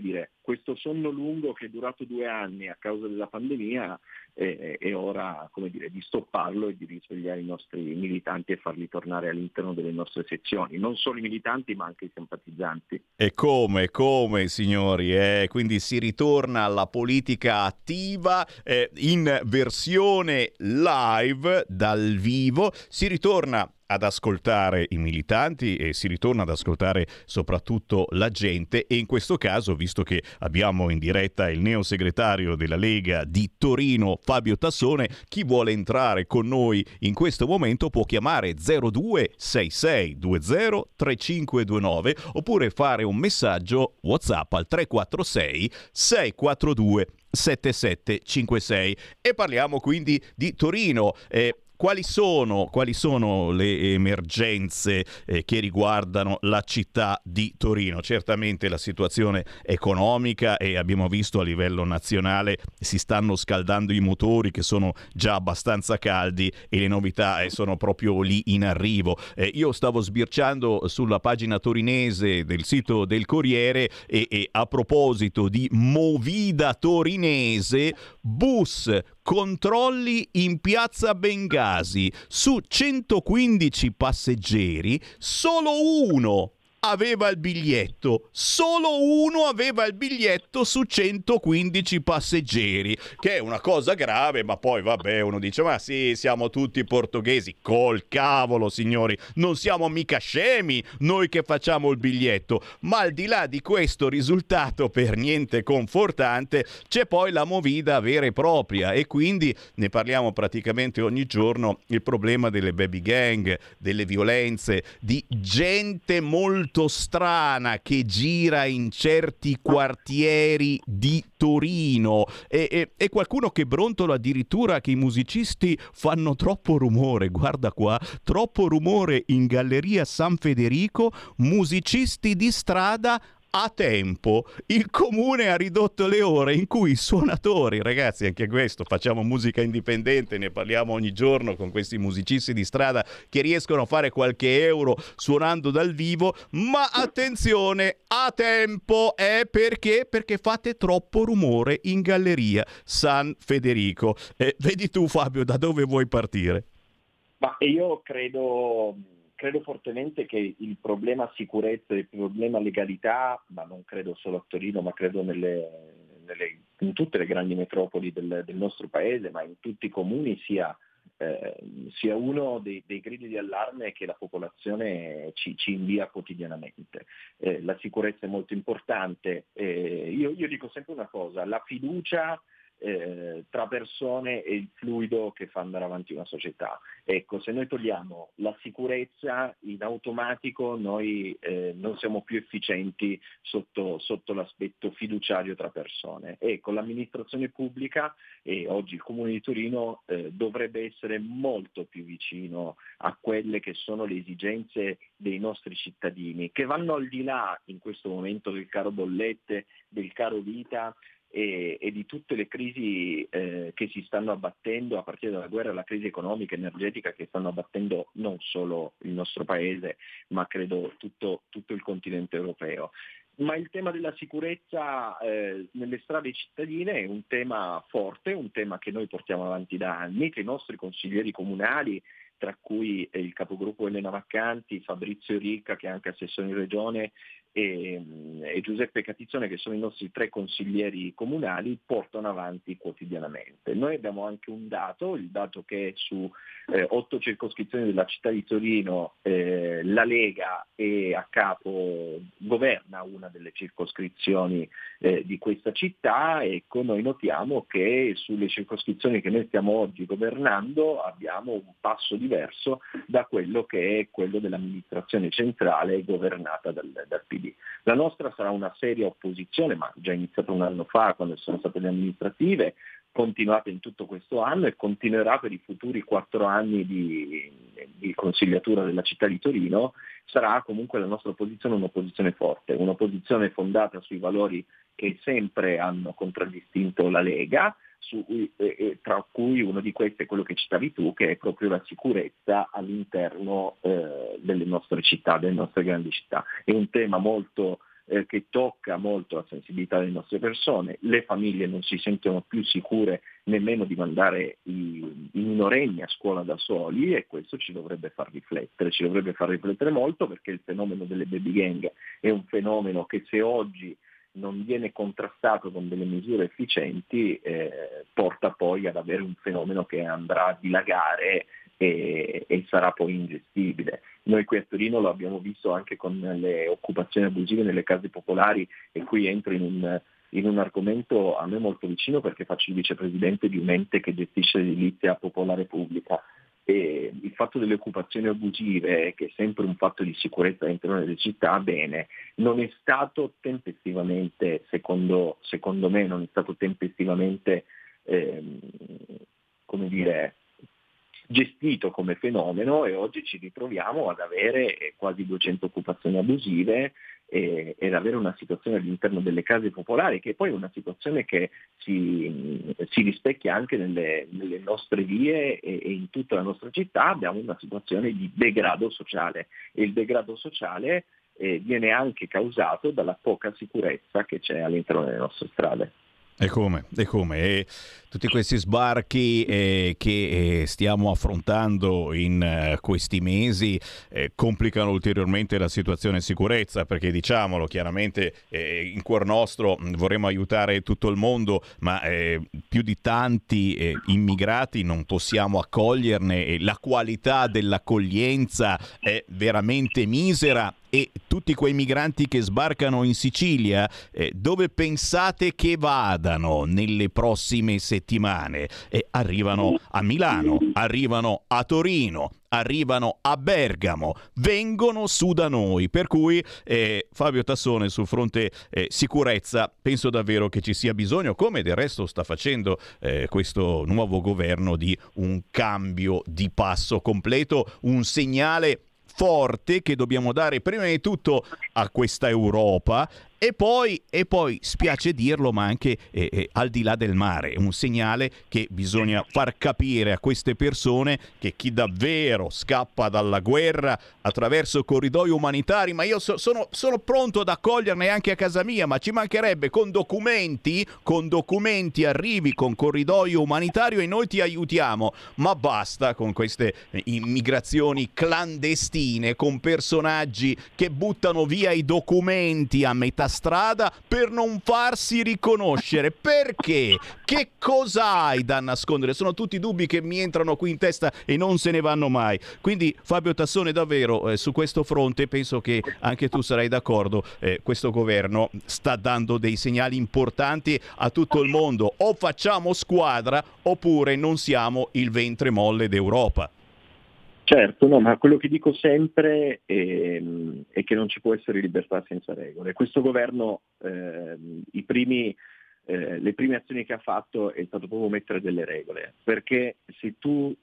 [0.00, 3.98] dire, questo, sonno lungo che è durato due anni a causa della pandemia
[4.34, 9.30] è, è ora dire, di stopparlo e di risvegliare i nostri militanti e farli tornare
[9.30, 13.02] all'interno delle nostre sezioni, non solo i militanti ma anche i simpatizzanti.
[13.16, 15.46] E come, come signori, eh?
[15.48, 24.02] quindi si ritorna alla politica attiva eh, in versione live dal vivo, si ritorna ad
[24.02, 29.74] ascoltare i militanti e si ritorna ad ascoltare soprattutto la gente e in questo caso,
[29.74, 35.44] visto che abbiamo in diretta il neo segretario della Lega di Torino, Fabio Tassone, chi
[35.44, 43.96] vuole entrare con noi in questo momento può chiamare 026620 3529 oppure fare un messaggio
[44.02, 51.14] WhatsApp al 346 642 7756 e parliamo quindi di Torino.
[51.28, 58.00] Eh, quali sono, quali sono, le emergenze eh, che riguardano la città di Torino?
[58.00, 64.52] Certamente la situazione economica e abbiamo visto a livello nazionale si stanno scaldando i motori
[64.52, 69.18] che sono già abbastanza caldi e le novità eh, sono proprio lì in arrivo.
[69.34, 75.48] Eh, io stavo sbirciando sulla pagina torinese del sito del Corriere e, e a proposito
[75.48, 78.88] di Movida torinese, bus
[79.22, 82.12] controlli in piazza Bengasi.
[82.28, 85.70] Su 115 passeggeri, solo
[86.12, 86.52] uno
[86.84, 93.94] aveva il biglietto, solo uno aveva il biglietto su 115 passeggeri, che è una cosa
[93.94, 99.54] grave, ma poi vabbè, uno dice "Ma sì, siamo tutti portoghesi, col cavolo, signori, non
[99.54, 102.60] siamo mica scemi noi che facciamo il biglietto".
[102.80, 108.26] Ma al di là di questo risultato per niente confortante, c'è poi la movida vera
[108.26, 108.90] e propria.
[108.92, 115.24] E quindi ne parliamo praticamente ogni giorno, il problema delle baby gang, delle violenze, di
[115.28, 122.24] gente molto molto strana che gira in certi quartieri di Torino.
[122.48, 128.00] E, e, e, qualcuno che brontola addirittura che i musicisti fanno troppo rumore, guarda qua,
[128.22, 133.20] troppo rumore in Galleria San Federico, musicisti di strada
[133.54, 138.84] a tempo il comune ha ridotto le ore in cui i suonatori, ragazzi, anche questo,
[138.84, 143.86] facciamo musica indipendente, ne parliamo ogni giorno con questi musicisti di strada che riescono a
[143.86, 150.06] fare qualche euro suonando dal vivo, ma attenzione, a tempo è perché?
[150.08, 154.16] Perché fate troppo rumore in galleria San Federico.
[154.36, 156.66] Eh, vedi tu Fabio, da dove vuoi partire?
[157.38, 158.96] Ma io credo
[159.42, 164.82] credo fortemente che il problema sicurezza, il problema legalità, ma non credo solo a Torino,
[164.82, 165.68] ma credo nelle,
[166.24, 170.38] nelle, in tutte le grandi metropoli del, del, nostro paese, ma in tutti i comuni
[170.44, 170.78] sia,
[171.16, 171.56] eh,
[171.90, 177.06] sia uno dei, dei, gridi di allarme che la popolazione ci, ci invia quotidianamente.
[177.38, 179.46] Eh, la sicurezza è molto importante.
[179.54, 182.40] Eh, io, io dico sempre una cosa, la fiducia
[182.82, 186.80] eh, tra persone e il fluido che fa andare avanti una società.
[187.04, 193.98] Ecco, se noi togliamo la sicurezza in automatico noi eh, non siamo più efficienti sotto,
[193.98, 196.36] sotto, l'aspetto fiduciario tra persone.
[196.40, 202.76] Ecco, l'amministrazione pubblica e oggi il Comune di Torino eh, dovrebbe essere molto più vicino
[202.98, 207.78] a quelle che sono le esigenze dei nostri cittadini, che vanno al di là in
[207.78, 210.94] questo momento del caro bollette, del caro vita,
[211.34, 215.70] e, e di tutte le crisi eh, che si stanno abbattendo a partire dalla guerra
[215.70, 219.96] alla crisi economica e energetica che stanno abbattendo non solo il nostro paese
[220.28, 222.90] ma credo tutto, tutto il continente europeo.
[223.34, 228.78] Ma il tema della sicurezza eh, nelle strade cittadine è un tema forte, un tema
[228.78, 232.00] che noi portiamo avanti da anni, che i nostri consiglieri comunali
[232.36, 237.12] tra cui il capogruppo Elena Vaccanti, Fabrizio Ricca che è anche assessore in regione
[237.52, 238.02] e,
[238.40, 243.74] e, Giuseppe Catizzone, che sono i nostri tre consiglieri comunali, portano avanti quotidianamente.
[243.74, 246.30] Noi abbiamo anche un dato, il dato che su
[246.72, 253.28] eh, otto circoscrizioni della città di Torino eh, la Lega è a capo, governa una
[253.28, 259.72] delle circoscrizioni eh, di questa città, ecco noi notiamo che sulle circoscrizioni che noi stiamo
[259.72, 266.90] oggi governando abbiamo un passo diverso da quello che è quello dell'amministrazione centrale governata dal,
[267.08, 267.41] dal PD.
[267.42, 267.54] PD.
[267.84, 271.80] La nostra sarà una seria opposizione, ma già iniziata un anno fa quando sono state
[271.80, 272.74] le amministrative,
[273.10, 277.52] continuata in tutto questo anno e continuerà per i futuri quattro anni di,
[277.98, 279.92] di, consigliatura della città di Torino,
[280.24, 284.64] sarà comunque la nostra opposizione un'opposizione forte, un'opposizione fondata sui valori
[284.94, 288.24] che sempre hanno contraddistinto la Lega, su,
[288.56, 291.82] eh, tra cui uno di questi è quello che citavi tu, che è proprio la
[291.84, 296.44] sicurezza all'interno eh, delle nostre città, delle nostre grandi città.
[296.64, 301.66] È un tema molto eh, che tocca molto la sensibilità delle nostre persone, le famiglie
[301.66, 307.14] non si sentono più sicure nemmeno di mandare i, i minorenni a scuola da soli
[307.14, 311.26] e questo ci dovrebbe far riflettere, ci dovrebbe far riflettere molto perché il fenomeno delle
[311.26, 313.96] baby gang è un fenomeno che se oggi
[314.32, 320.04] non viene contrastato con delle misure efficienti eh, porta poi ad avere un fenomeno che
[320.04, 324.02] andrà a dilagare e, e, sarà poi ingestibile.
[324.24, 328.66] Noi qui a Torino lo abbiamo visto anche con le occupazioni abusive nelle case popolari
[328.92, 332.76] e qui entro in un, in un argomento a me molto vicino perché faccio il
[332.76, 336.22] vicepresidente di un ente che gestisce l'edilizia popolare pubblica.
[336.64, 341.16] E il fatto delle occupazioni abusive, che è sempre un fatto di sicurezza all'interno delle
[341.16, 347.64] città, bene, non è stato tempestivamente, secondo, secondo me, non è stato tempestivamente,
[348.04, 348.60] ehm,
[349.64, 350.36] come dire,
[351.32, 356.92] gestito come fenomeno e oggi ci ritroviamo ad avere eh, quasi 200 occupazioni abusive
[357.26, 361.50] e, ed avere una situazione all'interno delle case popolari che poi è una situazione che
[361.78, 367.06] si, si rispecchia anche nelle, nelle nostre vie e, e, in tutta la nostra città,
[367.06, 371.06] abbiamo una situazione di degrado sociale e il degrado sociale
[371.38, 376.01] eh, viene anche causato dalla poca sicurezza che c'è all'interno delle nostre strade.
[376.42, 376.86] E come?
[376.96, 377.38] E come?
[377.38, 377.66] E
[378.08, 385.56] tutti questi sbarchi eh, che eh, stiamo affrontando in eh, questi mesi eh, complicano ulteriormente
[385.56, 391.16] la situazione di sicurezza perché diciamolo chiaramente eh, in cuor nostro vorremmo aiutare tutto il
[391.16, 399.24] mondo ma eh, più di tanti immigrati non possiamo accoglierne e la qualità dell'accoglienza è
[399.28, 406.64] veramente misera e tutti quei migranti che sbarcano in Sicilia, eh, dove pensate che vadano
[406.64, 408.68] nelle prossime settimane?
[408.90, 415.88] Eh, arrivano a Milano, arrivano a Torino, arrivano a Bergamo, vengono su da noi.
[415.88, 421.34] Per cui eh, Fabio Tassone sul fronte eh, sicurezza penso davvero che ci sia bisogno,
[421.34, 427.78] come del resto sta facendo eh, questo nuovo governo, di un cambio di passo completo,
[427.82, 433.08] un segnale forte che dobbiamo dare prima di tutto a questa Europa
[433.44, 437.54] e poi, e poi, spiace dirlo, ma anche eh, eh, al di là del mare,
[437.56, 443.98] un segnale che bisogna far capire a queste persone che chi davvero scappa dalla guerra
[444.20, 448.86] attraverso corridoi umanitari, ma io so, sono, sono, pronto ad accoglierne anche a casa mia,
[448.86, 455.12] ma ci mancherebbe con documenti, con documenti arrivi con corridoio umanitario e noi ti aiutiamo,
[455.38, 456.72] ma basta con queste
[457.06, 465.22] immigrazioni clandestine, con personaggi che buttano via i documenti a metà strada per non farsi
[465.24, 466.12] riconoscere.
[466.14, 466.96] Perché?
[467.24, 469.14] Che cosa hai da nascondere?
[469.14, 472.38] Sono tutti dubbi che mi entrano qui in testa e non se ne vanno mai.
[472.60, 477.60] Quindi Fabio Tassone davvero eh, su questo fronte penso che anche tu sarai d'accordo, eh,
[477.62, 481.94] questo governo sta dando dei segnali importanti a tutto il mondo.
[481.96, 486.50] O facciamo squadra oppure non siamo il ventre molle d'Europa.
[487.54, 490.22] Certo, no, ma quello che dico sempre è,
[490.70, 492.72] è, che non ci può essere libertà senza regole.
[492.72, 494.38] Questo governo, eh,
[494.86, 495.36] primi,
[495.84, 500.14] eh, le prime azioni che ha fatto è stato proprio mettere delle regole, perché se
[500.18, 500.56] tu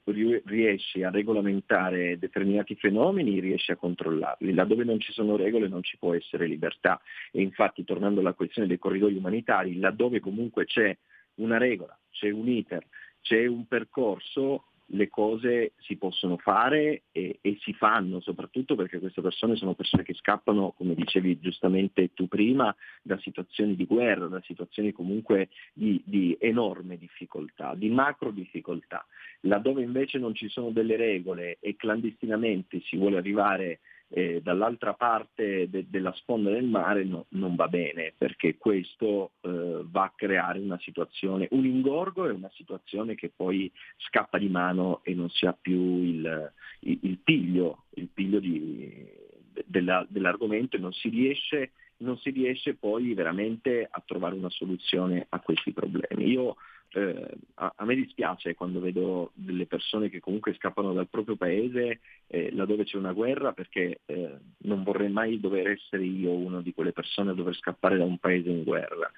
[0.46, 5.96] riesci a regolamentare determinati fenomeni riesci a controllarli, laddove non ci sono regole non ci
[5.96, 7.00] può essere libertà.
[7.30, 10.96] E infatti, tornando alla questione dei corridoi umanitari, laddove comunque c'è
[11.34, 12.84] una regola, c'è un iter,
[13.20, 19.20] c'è un percorso, le cose si possono fare e, e, si fanno, soprattutto perché queste
[19.20, 24.40] persone sono persone che scappano, come dicevi giustamente tu prima, da situazioni di guerra, da
[24.42, 29.04] situazioni comunque di, di enorme difficoltà, di macro difficoltà.
[29.40, 33.80] Laddove invece non ci sono delle regole e clandestinamente si vuole arrivare
[34.12, 39.82] eh, dall'altra parte de- della sponda del mare no, non va bene perché questo eh,
[39.84, 45.00] va a creare una situazione, un ingorgo e una situazione che poi scappa di mano
[45.04, 49.06] e non si ha più il, il, il piglio, il piglio di,
[49.64, 55.26] della, dell'argomento e non si riesce non si riesce poi veramente a trovare una soluzione
[55.28, 56.30] a questi problemi.
[56.30, 56.56] Io
[56.92, 62.00] eh, a, a, me dispiace quando vedo delle persone che comunque scappano dal proprio paese
[62.26, 66.74] eh, laddove c'è una guerra perché eh, non vorrei mai dover essere io una di
[66.74, 69.10] quelle persone a dover scappare da un paese in guerra.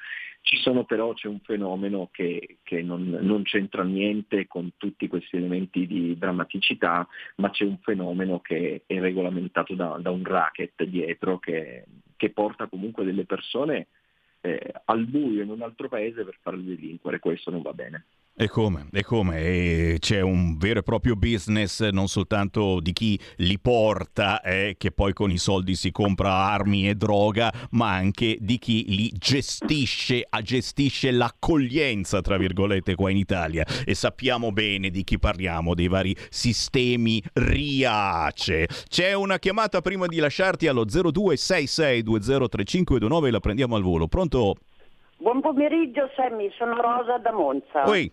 [0.45, 5.37] Ci sono però, c'è un fenomeno che, che non, non, c'entra niente con tutti questi
[5.37, 7.07] elementi di drammaticità,
[7.37, 11.85] ma c'è un fenomeno che è regolamentato da, da un racket dietro che,
[12.16, 13.87] che porta comunque delle persone
[14.43, 18.05] eh, al buio in un altro paese per farli delinquere, questo non va bene.
[18.35, 18.89] E come?
[18.93, 19.41] E come?
[19.41, 24.91] E c'è un vero e proprio business non soltanto di chi li porta, eh, che
[24.91, 30.26] poi con i soldi si compra armi e droga, ma anche di chi li gestisce,
[30.41, 33.66] gestisce l'accoglienza, tra virgolette, qua in Italia.
[33.85, 38.66] E sappiamo bene di chi parliamo, dei vari sistemi RIACE.
[38.89, 44.09] C'è una chiamata prima di lasciarti allo 0266203529 la prendiamo al volo.
[44.09, 44.57] Pronto?
[45.22, 47.89] Buon pomeriggio Sammy, sono Rosa da Monza.
[47.89, 48.11] Oi.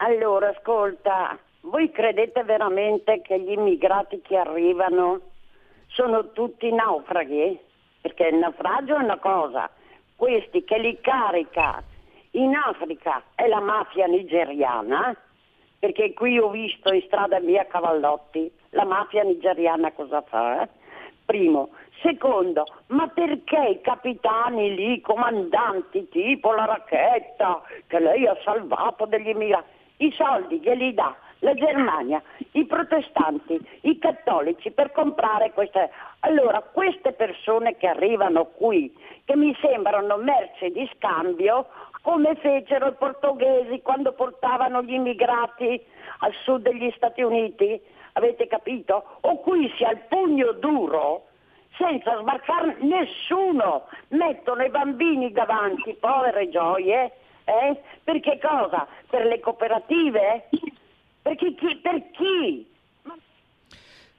[0.00, 5.20] Allora, ascolta, voi credete veramente che gli immigrati che arrivano
[5.88, 7.58] sono tutti naufraghi?
[8.00, 9.68] Perché il naufragio è una cosa,
[10.14, 11.82] questi che li carica
[12.32, 15.16] in Africa è la mafia nigeriana,
[15.80, 20.62] perché qui ho visto in strada via Cavallotti la mafia nigeriana cosa fa.
[20.62, 20.68] Eh?
[21.24, 21.70] Primo.
[22.02, 29.04] Secondo, ma perché i capitani lì, i comandanti tipo la racchetta che lei ha salvato
[29.06, 32.20] degli immigrati, i soldi glieli dà la Germania,
[32.52, 35.90] i protestanti, i cattolici per comprare queste.
[36.20, 38.92] Allora, queste persone che arrivano qui,
[39.24, 41.66] che mi sembrano merce di scambio,
[42.02, 45.80] come fecero i portoghesi quando portavano gli immigrati
[46.20, 47.80] al sud degli Stati Uniti,
[48.14, 49.04] avete capito?
[49.20, 51.26] O qui si ha il pugno duro
[51.76, 57.12] senza sbarcare nessuno, mettono i bambini davanti, povere gioie,
[57.48, 57.80] eh?
[58.04, 58.86] Per che cosa?
[59.08, 60.48] Per le cooperative?
[61.22, 62.66] Perché chi, per chi?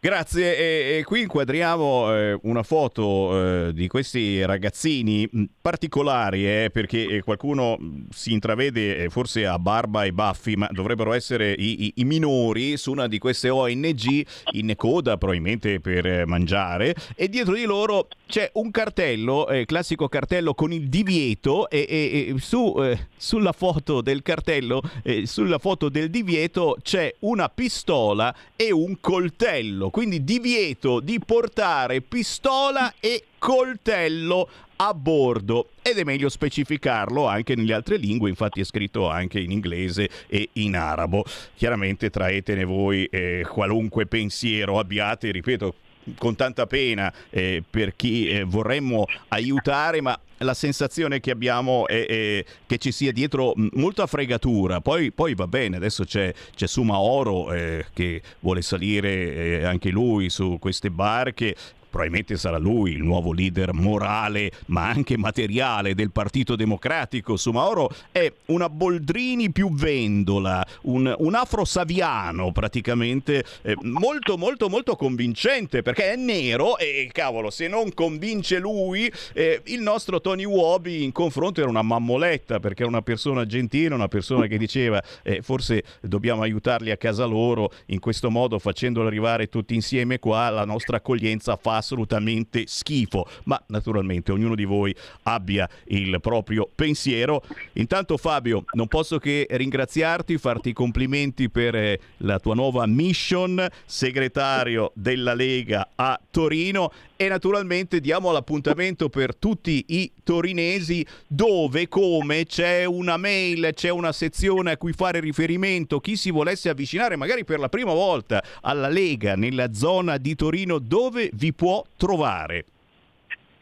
[0.02, 6.70] Grazie, e, e qui inquadriamo eh, una foto eh, di questi ragazzini mh, particolari eh,
[6.72, 11.52] perché eh, qualcuno mh, si intravede eh, forse a barba e baffi, ma dovrebbero essere
[11.52, 16.96] i, i, i, minori su una di queste ONG in coda probabilmente per eh, mangiare
[17.14, 22.40] e dietro di loro c'è un cartello, classico cartello con il divieto e, e, e
[22.40, 22.76] su,
[23.18, 24.82] sulla foto del cartello,
[25.24, 32.94] sulla foto del divieto c'è una pistola e un coltello quindi divieto di portare pistola
[33.00, 34.48] e coltello
[34.82, 39.52] a bordo ed è meglio specificarlo anche nelle altre lingue, infatti è scritto anche in
[39.52, 41.26] inglese e in arabo.
[41.56, 45.76] Chiaramente traetene voi eh, qualunque pensiero abbiate, ripeto,
[46.18, 52.06] con tanta pena eh, per chi eh, vorremmo aiutare, ma la sensazione che abbiamo è,
[52.06, 54.82] è, che ci sia dietro molta fregatura.
[54.82, 59.90] Poi, poi va bene, adesso c'è, c'è Suma Oro eh, che vuole salire eh, anche
[59.90, 61.56] lui su queste barche
[61.90, 67.36] probabilmente sarà lui il nuovo leader morale ma anche materiale del Partito Democratico.
[67.36, 75.82] Sumaoro è una Boldrini più vendola, un, un afro-saviano praticamente eh, molto molto molto convincente
[75.82, 81.12] perché è nero e cavolo se non convince lui eh, il nostro Tony Wobi in
[81.12, 85.84] confronto era una mammoletta perché era una persona gentile, una persona che diceva eh, forse
[86.02, 90.98] dobbiamo aiutarli a casa loro in questo modo facendolo arrivare tutti insieme qua la nostra
[90.98, 97.42] accoglienza fa assolutamente schifo, ma naturalmente ognuno di voi abbia il proprio pensiero.
[97.74, 103.68] Intanto Fabio, non posso che ringraziarti, farti i complimenti per eh, la tua nuova mission,
[103.86, 106.92] segretario della Lega a Torino
[107.22, 114.14] e naturalmente diamo l'appuntamento per tutti i torinesi dove, come c'è una mail, c'è una
[114.14, 118.88] sezione a cui fare riferimento, chi si volesse avvicinare magari per la prima volta alla
[118.88, 122.64] Lega nella zona di Torino, dove vi può trovare?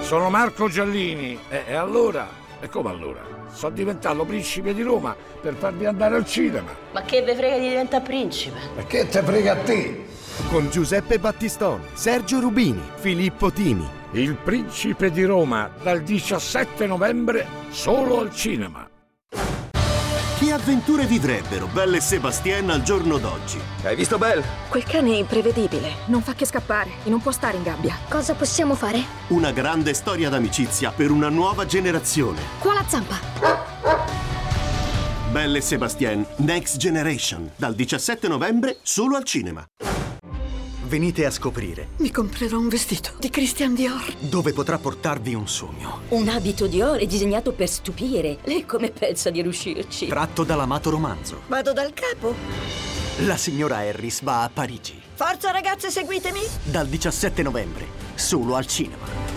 [0.00, 2.28] Sono Marco Giallini e, e allora?
[2.60, 3.22] E come allora?
[3.52, 6.74] Sono diventato principe di Roma per farvi andare al cinema.
[6.92, 8.58] Ma che ve frega di diventare principe?
[8.74, 10.06] Ma che te frega a te?
[10.48, 14.02] Con Giuseppe Battistoni, Sergio Rubini, Filippo Timi.
[14.14, 18.88] Il principe di Roma dal 17 novembre solo al cinema.
[20.38, 23.58] Che avventure vivrebbero Belle e Sebastien al giorno d'oggi?
[23.82, 24.44] Hai visto Belle?
[24.68, 27.96] Quel cane è imprevedibile, non fa che scappare e non può stare in gabbia.
[28.08, 29.02] Cosa possiamo fare?
[29.30, 32.40] Una grande storia d'amicizia per una nuova generazione.
[32.60, 33.18] Qua la zampa.
[35.32, 39.66] Belle e Sebastien Next Generation dal 17 novembre solo al cinema.
[40.86, 44.14] Venite a scoprire Mi comprerò un vestito di Christian Dior.
[44.18, 46.00] dove potrà portarvi un sogno.
[46.10, 48.38] Un abito di ore disegnato per stupire.
[48.44, 50.06] Lei come pensa di riuscirci?
[50.08, 51.40] Tratto dall'amato romanzo.
[51.48, 52.34] Vado dal capo.
[53.20, 55.00] La signora Harris va a Parigi.
[55.14, 56.40] Forza ragazze, seguitemi.
[56.64, 59.32] Dal 17 novembre, solo al cinema.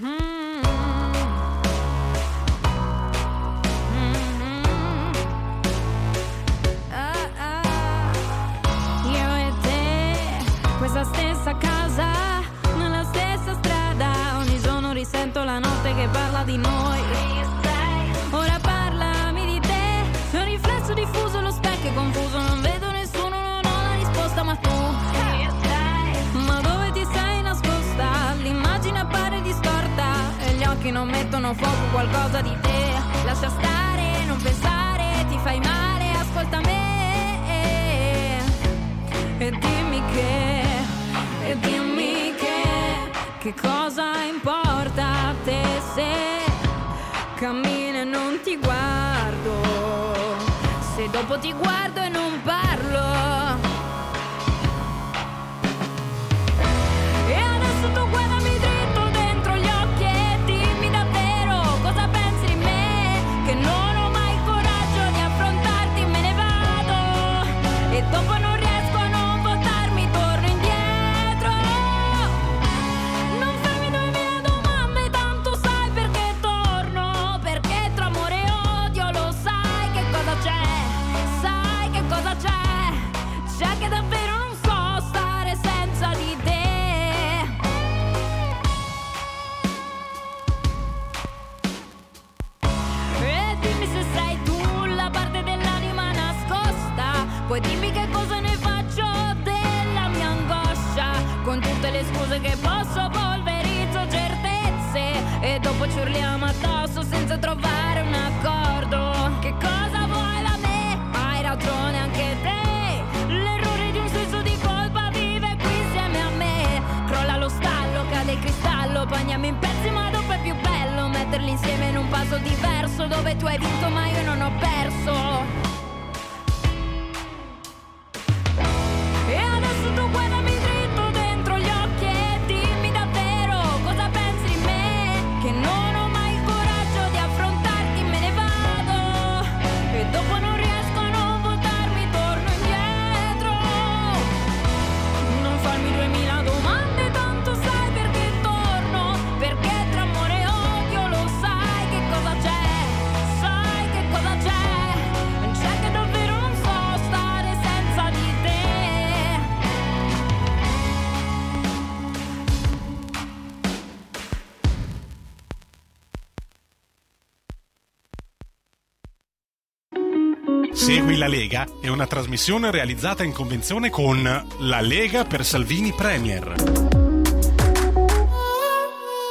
[0.00, 0.47] Io
[15.10, 17.00] Risento la notte che parla di noi.
[18.30, 20.02] Ora parlami di te,
[20.32, 22.38] è un riflesso diffuso, lo specchio confuso.
[22.38, 24.68] Non vedo nessuno, non ho la risposta, ma tu.
[26.44, 28.34] Ma dove ti sei nascosta?
[28.42, 30.04] L'immagine appare distorta
[30.40, 32.92] e gli occhi non mettono fuoco qualcosa di te.
[33.24, 36.86] Lascia stare, non pensare, ti fai male, ascolta me.
[39.38, 40.60] E dimmi che,
[41.46, 44.17] e dimmi che, che cosa
[45.98, 46.44] se
[47.34, 49.52] cammino e non ti guardo,
[50.94, 52.67] se dopo ti guardo e non parlo.
[171.48, 174.22] Lega è una trasmissione realizzata in convenzione con
[174.58, 176.52] La Lega per Salvini Premier.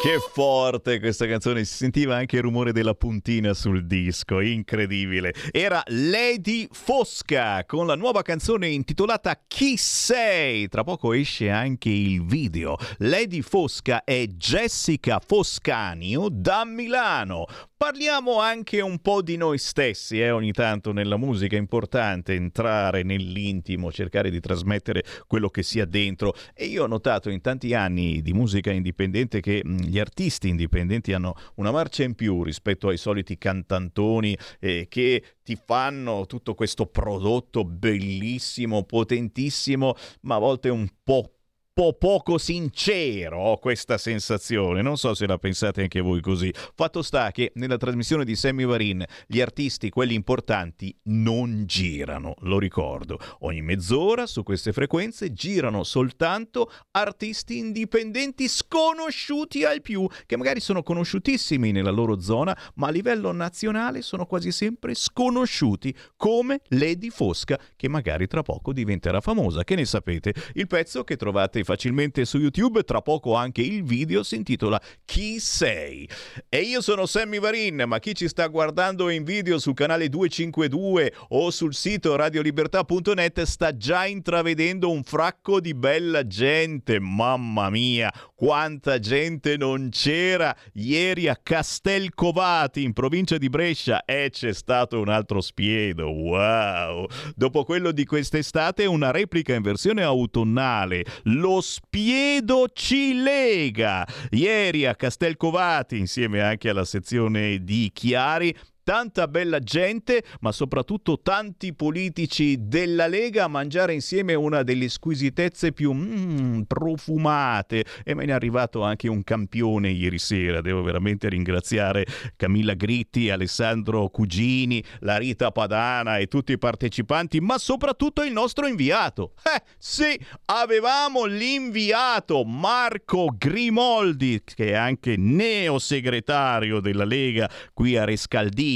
[0.01, 5.31] Che forte questa canzone, si sentiva anche il rumore della puntina sul disco, incredibile.
[5.51, 10.69] Era Lady Fosca con la nuova canzone intitolata Chi sei?
[10.69, 12.77] Tra poco esce anche il video.
[12.99, 17.45] Lady Fosca è Jessica Foscanio da Milano.
[17.77, 20.31] Parliamo anche un po' di noi stessi, eh?
[20.31, 26.33] ogni tanto nella musica è importante entrare nell'intimo, cercare di trasmettere quello che sia dentro
[26.55, 31.13] e io ho notato in tanti anni di musica indipendente che mh, gli artisti indipendenti
[31.13, 36.87] hanno una marcia in più rispetto ai soliti cantantoni eh, che ti fanno tutto questo
[36.87, 41.36] prodotto bellissimo, potentissimo, ma a volte un po'
[41.77, 44.81] po' poco sincero, ho questa sensazione.
[44.81, 46.51] Non so se la pensate anche voi così.
[46.73, 52.57] Fatto sta che nella trasmissione di Sammy Varin gli artisti, quelli importanti, non girano, lo
[52.57, 53.19] ricordo.
[53.41, 60.81] Ogni mezz'ora su queste frequenze girano soltanto artisti indipendenti sconosciuti al più, che magari sono
[60.81, 67.59] conosciutissimi nella loro zona, ma a livello nazionale sono quasi sempre sconosciuti, come Lady Fosca,
[67.75, 69.63] che magari tra poco diventerà famosa.
[69.63, 70.33] Che ne sapete?
[70.53, 75.37] Il pezzo che trovate facilmente su YouTube, tra poco anche il video si intitola Chi
[75.37, 76.07] sei?
[76.47, 81.13] E io sono Sammy Varin, ma chi ci sta guardando in video sul canale 252
[81.29, 87.01] o sul sito radiolibertà.net sta già intravedendo un fracco di bella gente.
[87.01, 94.53] Mamma mia, quanta gente non c'era ieri a Castelcovati in provincia di Brescia e c'è
[94.53, 96.11] stato un altro spiedo.
[96.11, 97.07] Wow!
[97.35, 101.03] Dopo quello di quest'estate una replica in versione autunnale.
[101.23, 104.07] Lo spiedo ci lega.
[104.29, 108.55] Ieri a Castelcovati insieme anche alla sezione di Chiari
[108.87, 115.73] tanta bella gente, ma soprattutto tanti politici della Lega a mangiare insieme una delle squisitezze
[115.73, 117.83] più mm, profumate.
[118.05, 120.61] E me ne è arrivato anche un campione ieri sera.
[120.61, 122.05] Devo veramente ringraziare
[122.37, 128.67] Camilla Gritti, Alessandro Cugini, la Rita Padana e tutti i partecipanti, ma soprattutto il nostro
[128.67, 129.33] inviato.
[129.53, 138.05] Eh sì, avevamo l'inviato Marco Grimoldi, che è anche neosegretario della Lega qui a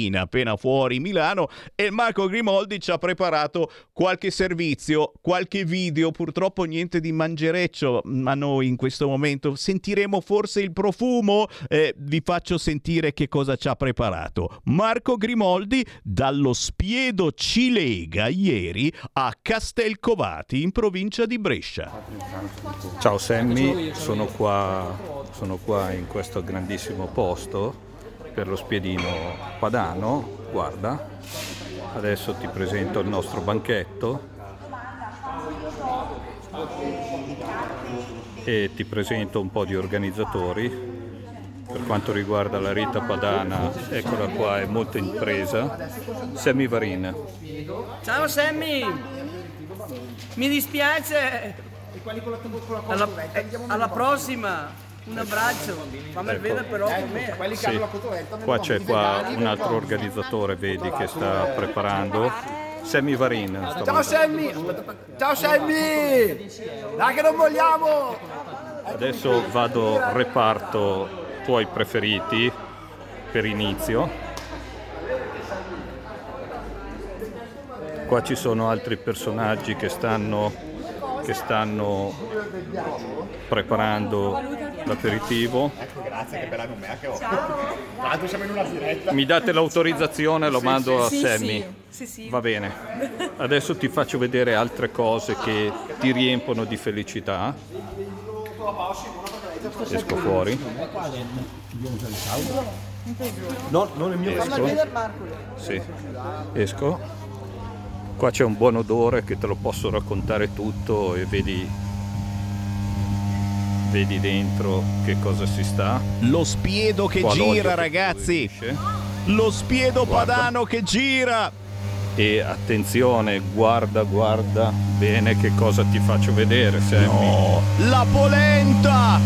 [0.02, 6.64] Rescaldina appena fuori Milano e Marco Grimoldi ci ha preparato qualche servizio, qualche video, purtroppo
[6.64, 9.56] niente di mangereccio a noi in questo momento.
[9.56, 11.48] Sentiremo forse il profumo?
[11.68, 14.62] Eh, vi faccio sentire che cosa ci ha preparato.
[14.66, 21.92] Marco Grimoldi dallo Spiedo Cilega ieri a Castelcovati in provincia di Brescia.
[23.00, 27.90] Ciao Sammy, sono qua, sono qua in questo grandissimo posto
[28.34, 29.10] per lo spiedino
[29.60, 30.40] padano.
[30.52, 31.08] Guarda,
[31.96, 34.30] adesso ti presento il nostro banchetto
[38.44, 41.00] e ti presento un po' di organizzatori.
[41.72, 45.90] Per quanto riguarda la Rita Padana, eccola qua, è molto in presa.
[46.34, 47.16] Sammy Varin.
[48.04, 48.84] Ciao Sammy!
[50.34, 51.56] Mi dispiace!
[52.88, 53.08] Alla,
[53.68, 54.91] alla prossima!
[55.04, 55.76] Un abbraccio!
[56.12, 56.42] Fammi Ecco.
[56.42, 57.56] vedere però con me!
[57.56, 57.82] Sì.
[58.44, 62.32] Qua c'è qua un altro organizzatore, vedi, che sta preparando.
[62.84, 63.82] Sammy Varin.
[63.84, 64.54] Ciao Sammy!
[65.18, 66.48] Ciao Sammy!
[66.96, 68.18] Dai che non vogliamo!
[68.84, 71.08] Adesso vado reparto
[71.44, 72.52] tuoi preferiti
[73.32, 74.30] per inizio.
[78.08, 80.52] Qua ci sono altri personaggi che stanno,
[81.24, 82.14] che stanno
[83.48, 84.42] preparando
[84.86, 85.72] l'aperitivo.
[85.78, 87.20] Ecco, grazie che bella nome che ho.
[88.02, 89.12] L'altro siamo in una diretta.
[89.12, 91.60] Mi date l'autorizzazione, lo mando a Sammy.
[91.60, 91.80] sì.
[91.92, 92.30] Sì, sì.
[92.30, 92.72] Va bene.
[93.38, 97.54] Adesso ti faccio vedere altre cose che ti riempono di felicità.
[99.90, 100.58] Esco fuori.
[103.70, 104.68] No, non il mio Esco.
[105.58, 105.82] Sì.
[106.54, 107.21] Esco.
[108.16, 111.68] Qua c'è un buon odore che te lo posso raccontare tutto e vedi
[113.92, 116.00] vedi dentro che cosa si sta.
[116.22, 118.48] Lo spiedo che Qua gira, che ragazzi.
[118.48, 118.78] fluisce.
[119.26, 120.34] Lo spiedo Guarda.
[120.34, 121.52] padano che gira.
[122.16, 127.60] E attenzione, guarda, guarda bene che cosa ti faccio vedere, Sammy.
[127.90, 129.20] La polenta!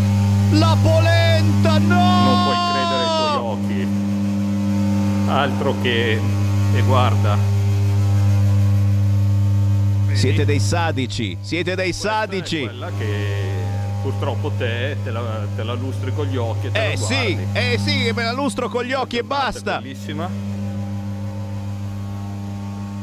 [0.52, 2.24] La polenta, no!
[2.24, 3.88] Non puoi credere ai tuoi occhi.
[5.30, 6.20] Altro che...
[6.76, 7.38] E guarda,
[10.16, 12.62] Siete dei sadici, siete dei sadici.
[12.62, 13.44] quella che
[14.02, 17.34] purtroppo te te la, te la lustri con gli occhi e te Eh la sì,
[17.36, 17.48] guardi.
[17.60, 19.80] eh sì, me la lustro con gli occhi e basta.
[19.80, 20.54] Bellissima.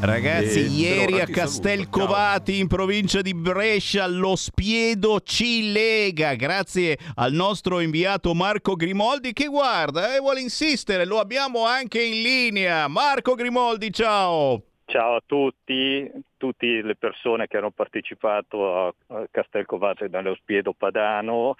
[0.01, 6.35] Ragazzi, E ieri ora a ti Castelcovati in provincia di Brescia lo spiedo ci lega
[6.35, 12.21] grazie al nostro inviato Marco Grimoldi che guarda e vuole insistere, lo abbiamo anche in
[12.21, 12.89] linea.
[12.89, 14.63] Marco Grimoldi, ciao!
[14.87, 16.11] Ciao a tutti,
[16.43, 21.55] tutte le persone che hanno partecipato a a Castelcovate dallo Spiedo Padano,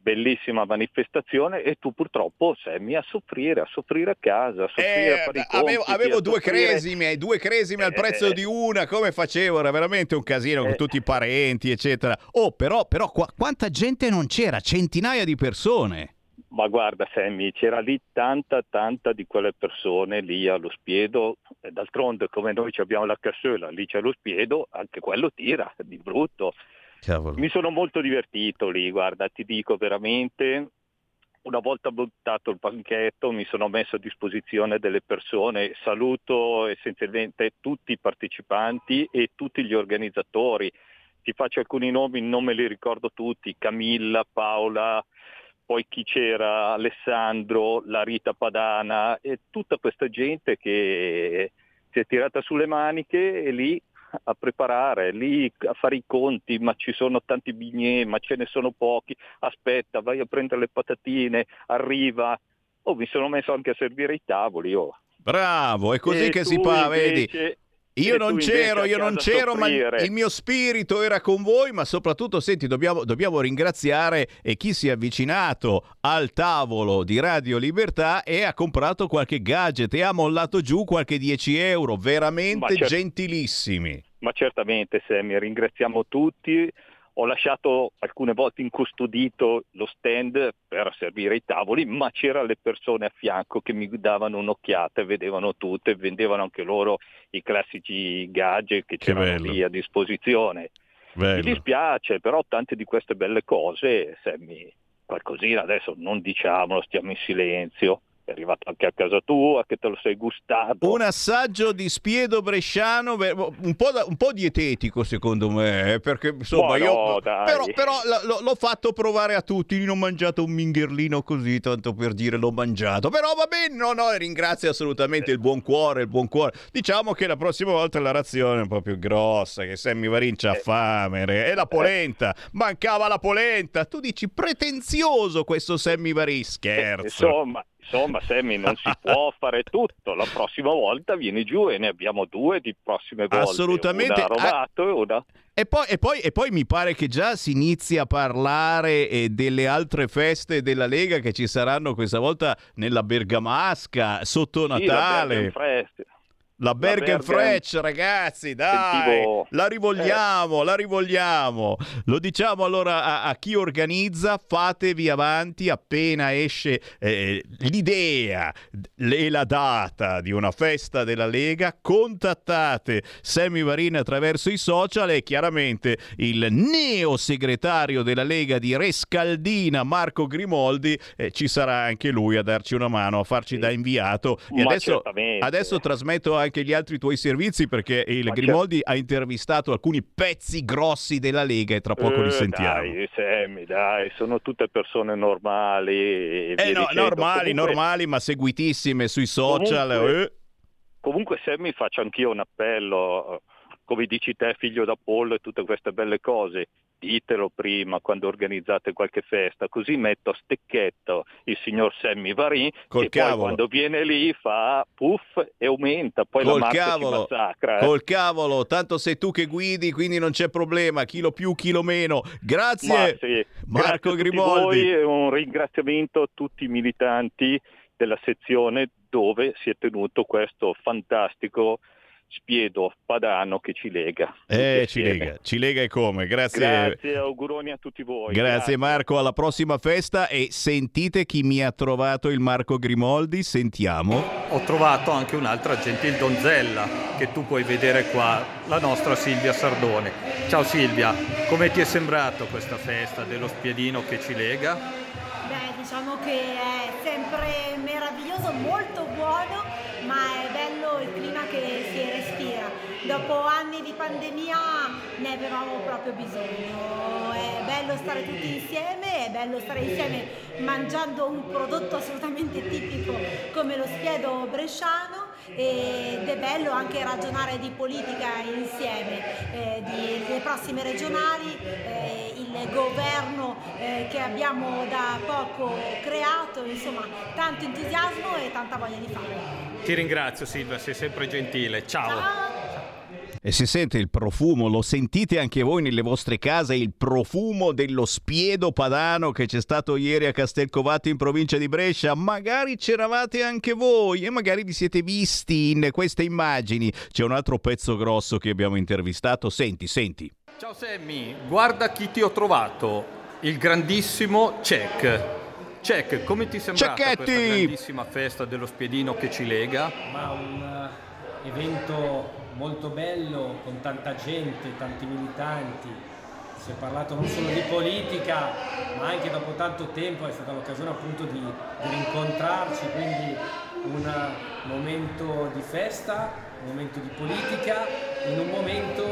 [0.00, 5.24] bellissima manifestazione e tu purtroppo sei a soffrire, a soffrire a casa, a soffrire a
[5.24, 8.86] fare i Eh, avevo, avevo due soffrire- cresime, due cresime al prezzo Eh, di una,
[8.86, 9.58] come facevo?
[9.58, 10.76] Era veramente un casino con Eh.
[10.76, 12.16] tutti i parenti, eccetera.
[12.32, 14.60] Oh, però, però qua- quanta gente non c'era?
[14.60, 16.14] Centinaia di persone.
[16.50, 22.28] Ma guarda Sammy, c'era lì tanta, tanta di quelle persone lì allo spiedo, e d'altronde
[22.28, 26.54] come noi ci abbiamo la cassola, lì c'è lo spiedo, anche quello tira di brutto.
[27.36, 30.70] Mi sono molto divertito lì, guarda, ti dico veramente,
[31.42, 37.92] una volta buttato il banchetto mi sono messo a disposizione delle persone, saluto essenzialmente tutti
[37.92, 40.72] i partecipanti e tutti gli organizzatori.
[41.22, 45.04] Ti faccio alcuni nomi, non me li ricordo tutti, Camilla, Paola,
[45.68, 51.52] poi chi c'era, Alessandro, la Rita Padana e tutta questa gente che
[51.90, 53.78] si è tirata sulle maniche e lì
[54.24, 58.46] a preparare, lì a fare i conti, ma ci sono tanti bignè, ma ce ne
[58.46, 62.40] sono pochi, aspetta, vai a prendere le patatine, arriva.
[62.84, 64.72] Oh, mi sono messo anche a servire i tavoli.
[64.74, 64.96] Oh.
[65.18, 67.28] Bravo, è così E che si fa, vedi?
[68.00, 72.40] Io non c'ero, io non c'ero, ma il mio spirito era con voi, ma soprattutto,
[72.40, 78.42] senti, dobbiamo, dobbiamo ringraziare eh, chi si è avvicinato al tavolo di Radio Libertà e
[78.42, 84.02] ha comprato qualche gadget e ha mollato giù qualche 10 euro, veramente cer- gentilissimi.
[84.20, 86.70] Ma certamente Sammy, ringraziamo tutti.
[87.20, 93.06] Ho lasciato alcune volte incustodito lo stand per servire i tavoli, ma c'erano le persone
[93.06, 96.98] a fianco che mi davano un'occhiata e vedevano tutto e vendevano anche loro
[97.30, 99.50] i classici gadget che c'erano bello.
[99.50, 100.70] lì a disposizione.
[101.14, 101.42] Mi Bello.
[101.42, 104.72] dispiace, però tante di queste belle cose, Sammy,
[105.04, 108.02] qualcosina adesso non diciamolo, stiamo in silenzio.
[108.28, 110.92] È arrivato anche a casa tua, che te lo sei gustato.
[110.92, 116.34] Un assaggio di spiedo bresciano, un po', da- un po' dietetico secondo me, eh, perché
[116.38, 116.92] insomma Ma io...
[116.92, 117.46] no, dai.
[117.46, 121.94] Però, però l- l'ho fatto provare a tutti, non ho mangiato un mingherlino così, tanto
[121.94, 123.08] per dire l'ho mangiato.
[123.08, 126.52] Però va bene, no, no, ringrazio assolutamente il buon cuore, il buon cuore.
[126.70, 130.36] Diciamo che la prossima volta la razione è un po' più grossa, che Sammy Varin
[130.36, 130.58] c'ha Eh.
[130.58, 133.86] fame, e la polenta, mancava la polenta.
[133.86, 137.04] Tu dici pretenzioso questo Sammy Varin, scherzo.
[137.24, 140.14] Insomma, insomma, Sammy, non si può fare tutto.
[140.14, 143.50] La prossima volta vieni giù e ne abbiamo due di prossime volte.
[143.50, 144.12] Assolutamente.
[144.12, 145.24] Una a Rovato e una...
[145.54, 149.28] E poi, e, poi, e poi mi pare che già si inizi a parlare eh,
[149.28, 155.50] delle altre feste della Lega che ci saranno questa volta nella Bergamasca sotto Sì, Natale.
[155.50, 156.06] Bergenfest.
[156.60, 161.76] La Bergen Freccia, ragazzi, dai, Sentivo- la rivogliamo, la rivogliamo.
[162.06, 168.52] Lo diciamo allora a, a chi organizza, fatevi avanti appena esce eh, l'idea
[168.96, 175.22] e la data di una festa della Lega, contattate Sammy Varin attraverso i social e
[175.22, 182.36] chiaramente il neo segretario della Lega di Rescaldina, Marco Grimoldi, eh, ci sarà anche lui
[182.36, 184.40] a darci una mano, a farci da inviato.
[184.50, 185.44] E Ma adesso, certamente.
[185.46, 190.64] adesso trasmetto anche gli altri tuoi servizi perché il Ma Grimoldi ha intervistato alcuni pezzi
[190.64, 192.80] grossi della Lega e tra poco li Eh, sentiamo.
[192.82, 196.52] Dai, Sammy, dai, sono tutte persone normali.
[196.54, 199.88] Eh no, normali, Comunque- normali, ma seguitissime sui social.
[199.88, 200.32] Comunque- eh.
[201.00, 203.42] Comunque Sammy faccio anch'io un appello
[203.84, 206.68] come dici te, figlio d'Apollo e tutte queste belle cose,
[206.98, 213.04] ditelo prima quando organizzate qualche festa, così metto a stecchetto il signor Sammy Varin Col
[213.04, 213.30] e cavolo.
[213.30, 215.22] poi quando viene lì fa puff
[215.56, 217.78] e aumenta, poi Col la marca cavolo, massacra.
[217.78, 217.86] eh.
[217.86, 222.22] col cavolo, tanto sei tu che guidi, quindi non c'è problema, chilo più, chilo meno.
[222.40, 224.62] Grazie, Ma sì, Marco grazie a Grimaldi.
[224.64, 227.60] voi e un ringraziamento a tutti i militanti
[227.96, 231.80] della sezione dove si è tenuto questo fantastico
[232.28, 234.34] spiedo padano che ci lega.
[234.46, 236.26] Eh, ci lega, ci lega e come.
[236.26, 236.58] Grazie.
[236.58, 238.32] Grazie, auguroni a tutti voi.
[238.34, 244.22] Grazie Marco, alla prossima festa e sentite chi mi ha trovato il Marco Grimoldi, sentiamo.
[244.50, 250.12] Ho trovato anche un'altra gentil donzella che tu puoi vedere qua, la nostra Silvia Sardone.
[250.48, 251.14] Ciao Silvia,
[251.48, 254.74] come ti è sembrato questa festa dello spiedino che ci lega?
[254.74, 259.64] Beh, diciamo che è sempre meraviglioso, molto buono,
[260.08, 262.70] ma è bello il clima che si respira.
[263.04, 264.56] Dopo anni di pandemia
[265.18, 267.32] ne avevamo proprio bisogno.
[267.32, 273.14] È bello stare tutti insieme, è bello stare insieme mangiando un prodotto assolutamente tipico
[273.52, 280.40] come lo spiedo bresciano ed è bello anche ragionare di politica insieme, eh, di- delle
[280.40, 282.27] prossime regionali, eh,
[282.62, 289.06] il governo eh, che abbiamo da poco creato, insomma tanto entusiasmo e tanta voglia di
[289.12, 289.36] fare.
[289.84, 291.86] Ti ringrazio Silvia, sei sempre gentile.
[291.86, 292.56] Ciao.
[293.40, 298.04] E si sente il profumo, lo sentite anche voi nelle vostre case, il profumo dello
[298.04, 302.14] spiedo padano che c'è stato ieri a Castelcovato in provincia di Brescia.
[302.14, 306.92] Magari c'eravate anche voi e magari vi siete visti in queste immagini.
[307.10, 309.50] C'è un altro pezzo grosso che abbiamo intervistato.
[309.50, 310.30] Senti, senti.
[310.58, 313.04] Ciao Sammy, guarda chi ti ho trovato,
[313.42, 315.24] il grandissimo Cech.
[315.80, 317.14] Cech, come ti Cecchetti!
[317.14, 319.88] questa grandissima festa dello spiedino che ci lega?
[320.10, 320.90] Ma un
[321.44, 325.94] eh, evento molto bello, con tanta gente, tanti militanti.
[326.56, 328.50] Si è parlato non solo di politica,
[328.98, 333.36] ma anche dopo tanto tempo è stata l'occasione appunto di, di rincontrarci, quindi
[333.84, 334.32] un
[334.64, 337.86] momento di festa, un momento di politica,
[338.26, 339.04] in un momento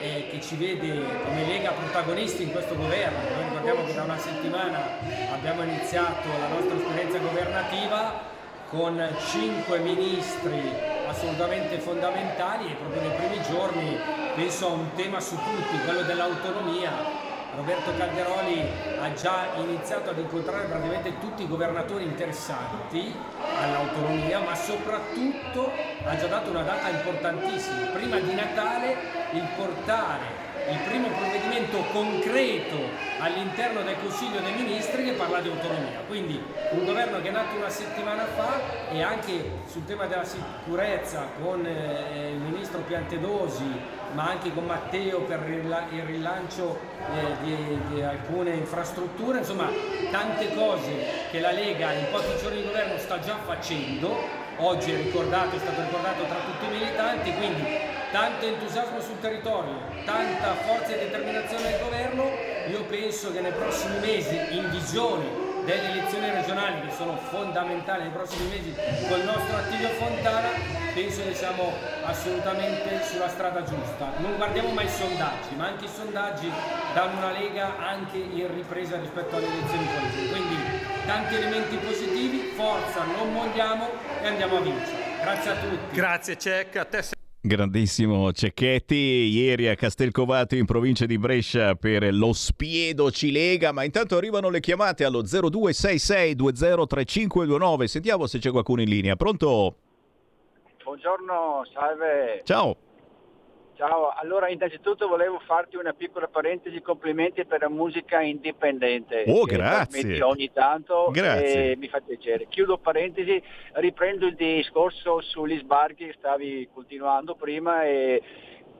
[0.00, 3.18] eh, che ci vede come Lega protagonisti in questo governo.
[3.18, 4.78] Noi ricordiamo che da una settimana
[5.32, 8.28] abbiamo iniziato la nostra esperienza governativa
[8.68, 10.62] con cinque ministri
[11.08, 13.98] assolutamente fondamentali e proprio nei primi giorni
[14.36, 17.29] penso a un tema su tutti, quello dell'autonomia.
[17.56, 18.64] Roberto Calderoli
[19.00, 23.14] ha già iniziato ad incontrare praticamente tutti i governatori interessati
[23.60, 25.70] all'autonomia, ma soprattutto
[26.04, 28.96] ha già dato una data importantissima, prima di Natale
[29.32, 30.39] il portare
[30.70, 32.76] il primo provvedimento concreto
[33.18, 36.00] all'interno del Consiglio dei Ministri che parla di autonomia.
[36.06, 36.40] Quindi
[36.70, 38.60] un governo che è nato una settimana fa
[38.92, 43.64] e anche sul tema della sicurezza con eh, il ministro Piantedosi,
[44.12, 46.78] ma anche con Matteo per il rila- il rilancio
[47.14, 49.68] eh, di, di alcune infrastrutture, insomma
[50.10, 54.48] tante cose che la Lega in pochi giorni di governo sta già facendo.
[54.62, 57.64] Oggi è ricordato, è stato ricordato tra tutti i militanti, quindi
[58.12, 59.72] tanto entusiasmo sul territorio,
[60.04, 62.24] tanta forza e determinazione del governo,
[62.68, 68.12] io penso che nei prossimi mesi, in visione delle elezioni regionali che sono fondamentali nei
[68.12, 68.74] prossimi mesi
[69.08, 70.48] col nostro Attilio Fontana,
[70.92, 71.72] penso che siamo
[72.04, 74.12] assolutamente sulla strada giusta.
[74.18, 76.52] Non guardiamo mai i sondaggi, ma anche i sondaggi
[76.92, 80.79] danno una lega anche in ripresa rispetto alle elezioni politiche.
[81.10, 83.88] Tanti elementi positivi, forza, non molliamo
[84.22, 85.18] e andiamo a vincere.
[85.20, 85.96] Grazie a tutti.
[85.96, 87.02] Grazie Cech, a te
[87.42, 94.16] Grandissimo Cecchetti, ieri a Castelcovato in provincia di Brescia per lo spiedo Cilega, ma intanto
[94.16, 99.74] arrivano le chiamate allo 0266203529, sentiamo se c'è qualcuno in linea, pronto?
[100.84, 102.42] Buongiorno, salve.
[102.44, 102.76] Ciao.
[103.80, 109.24] Ciao, allora innanzitutto volevo farti una piccola parentesi, complimenti per la musica indipendente.
[109.26, 110.20] Oh, grazie.
[110.20, 111.70] ogni tanto Grazie.
[111.70, 112.46] e mi fa piacere.
[112.50, 113.42] Chiudo parentesi,
[113.76, 118.20] riprendo il discorso sugli sbarchi che stavi continuando prima e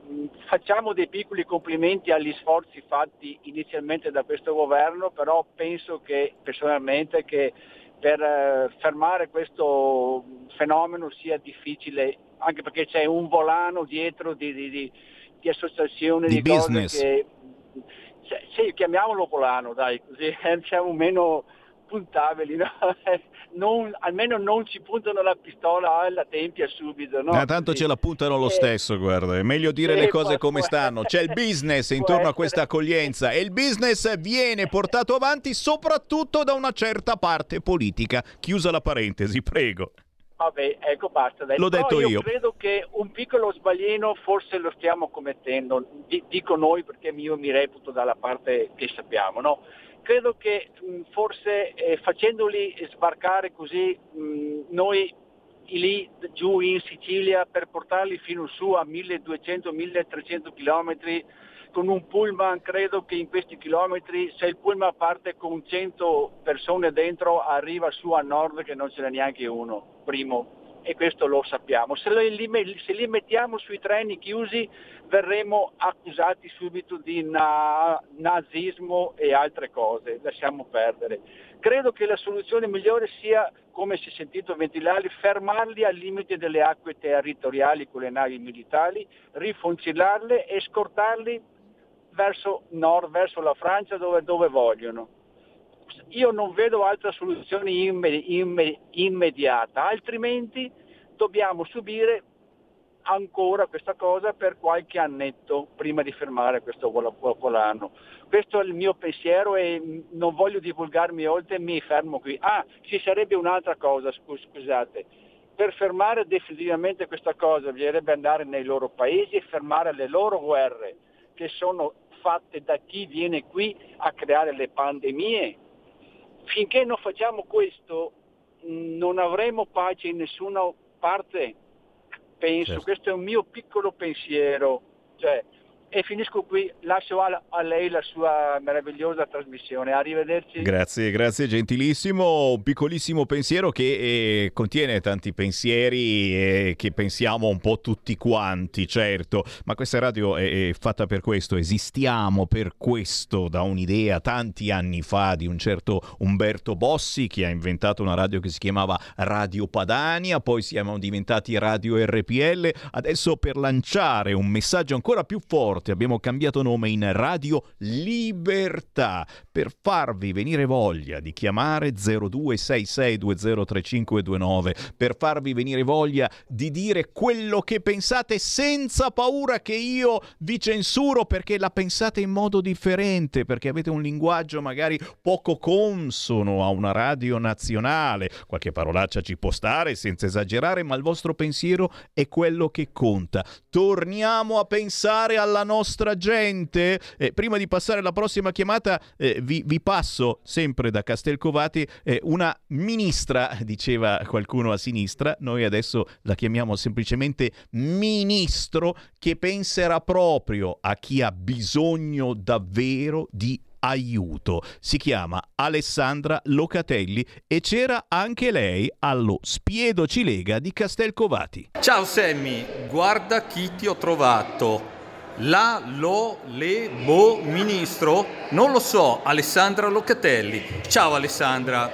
[0.07, 6.35] mh, facciamo dei piccoli complimenti agli sforzi fatti inizialmente da questo governo, però penso che
[6.43, 7.53] personalmente che
[8.01, 10.23] per eh, fermare questo
[10.57, 14.91] fenomeno sia difficile, anche perché c'è un volano dietro di, di- di-
[15.39, 16.99] di associazioni, Di business.
[16.99, 17.25] che...
[18.27, 21.43] cioè, sì, chiamiamolo volano, dai, così eh, siamo meno
[21.91, 22.65] puntabili, no?
[23.53, 27.31] Non- almeno non ci puntano la pistola alla tempia subito, no?
[27.33, 30.37] Ma tanto ce la puntano lo Eh, stesso, guarda, è meglio dire sì, le cose
[30.37, 31.03] come stanno.
[31.03, 36.53] C'è il business intorno a questa accoglienza e il business viene portato avanti soprattutto da
[36.53, 38.23] una certa parte politica.
[38.39, 39.91] Chiusa la parentesi, prego.
[40.37, 41.43] Vabbè, ecco, basta.
[41.43, 41.57] Dai.
[41.57, 42.07] L'ho Però detto io.
[42.07, 42.21] io.
[42.21, 47.51] credo che un piccolo sbaglino forse lo stiamo commettendo, Di- dico noi perché io mi
[47.51, 49.59] reputo dalla parte che sappiamo, no?
[50.01, 55.13] Credo che mh, forse eh, facendoli sbarcare così, mh, noi
[55.67, 60.97] lì giù in Sicilia per portarli fino su a 1200-1300 km
[61.71, 66.91] con un pullman credo che in questi chilometri se il pullman parte con 100 persone
[66.91, 71.43] dentro arriva su a nord che non ce n'è neanche uno, primo, e questo lo
[71.43, 71.95] sappiamo.
[71.95, 72.49] Se li,
[72.85, 74.69] se li mettiamo sui treni chiusi
[75.07, 81.19] verremo accusati subito di na- nazismo e altre cose, lasciamo perdere.
[81.59, 86.61] Credo che la soluzione migliore sia, come si è sentito ventilare, fermarli al limite delle
[86.61, 91.41] acque territoriali con le navi militari, rifuncillarle e scortarli
[92.11, 95.20] verso nord, verso la Francia dove, dove vogliono.
[96.09, 100.71] Io non vedo altra soluzione imme- imme- immediata, altrimenti
[101.15, 102.23] dobbiamo subire
[103.03, 107.91] ancora questa cosa per qualche annetto prima di fermare questo vol- volano.
[108.27, 112.37] Questo è il mio pensiero e non voglio divulgarmi oltre, mi fermo qui.
[112.39, 115.05] Ah, ci sarebbe un'altra cosa, scus- scusate.
[115.55, 120.95] Per fermare definitivamente questa cosa bisognerebbe andare nei loro paesi e fermare le loro guerre
[121.33, 125.57] che sono fatte da chi viene qui a creare le pandemie.
[126.53, 128.11] Finché non facciamo questo
[128.63, 130.61] non avremo pace in nessuna
[130.99, 131.55] parte,
[132.37, 132.83] penso, Certo.
[132.83, 134.81] questo è un mio piccolo pensiero.
[135.15, 135.43] Cioè,
[135.93, 139.91] e finisco qui, lascio a, a lei la sua meravigliosa trasmissione.
[139.91, 140.61] Arrivederci.
[140.61, 142.53] Grazie, grazie, gentilissimo.
[142.53, 148.87] Un piccolissimo pensiero che eh, contiene tanti pensieri eh, che pensiamo un po' tutti quanti,
[148.87, 154.71] certo, ma questa radio è, è fatta per questo, esistiamo per questo da un'idea tanti
[154.71, 158.97] anni fa di un certo Umberto Bossi che ha inventato una radio che si chiamava
[159.17, 165.79] Radio Padania, poi siamo diventati Radio RPL, adesso per lanciare un messaggio ancora più forte
[165.89, 175.53] abbiamo cambiato nome in Radio Libertà per farvi venire voglia di chiamare 0266203529 per farvi
[175.53, 181.71] venire voglia di dire quello che pensate senza paura che io vi censuro perché la
[181.71, 188.29] pensate in modo differente, perché avete un linguaggio magari poco consono a una radio nazionale.
[188.45, 193.45] Qualche parolaccia ci può stare senza esagerare, ma il vostro pensiero è quello che conta.
[193.69, 195.70] Torniamo a pensare alla nostra
[196.17, 196.99] gente.
[197.17, 202.19] Eh, prima di passare alla prossima chiamata, eh, vi, vi passo sempre da Castelcovati eh,
[202.23, 210.77] una ministra, diceva qualcuno a sinistra, noi adesso la chiamiamo semplicemente ministro, che penserà proprio
[210.81, 214.61] a chi ha bisogno davvero di aiuto.
[214.79, 221.71] Si chiama Alessandra Locatelli e c'era anche lei allo Spiedo Cilega di Castelcovati.
[221.79, 224.90] Ciao Sammy, guarda chi ti ho trovato.
[225.43, 228.27] La, lo, le, bo, ministro?
[228.49, 230.83] Non lo so, Alessandra Locatelli.
[230.87, 231.89] Ciao Alessandra,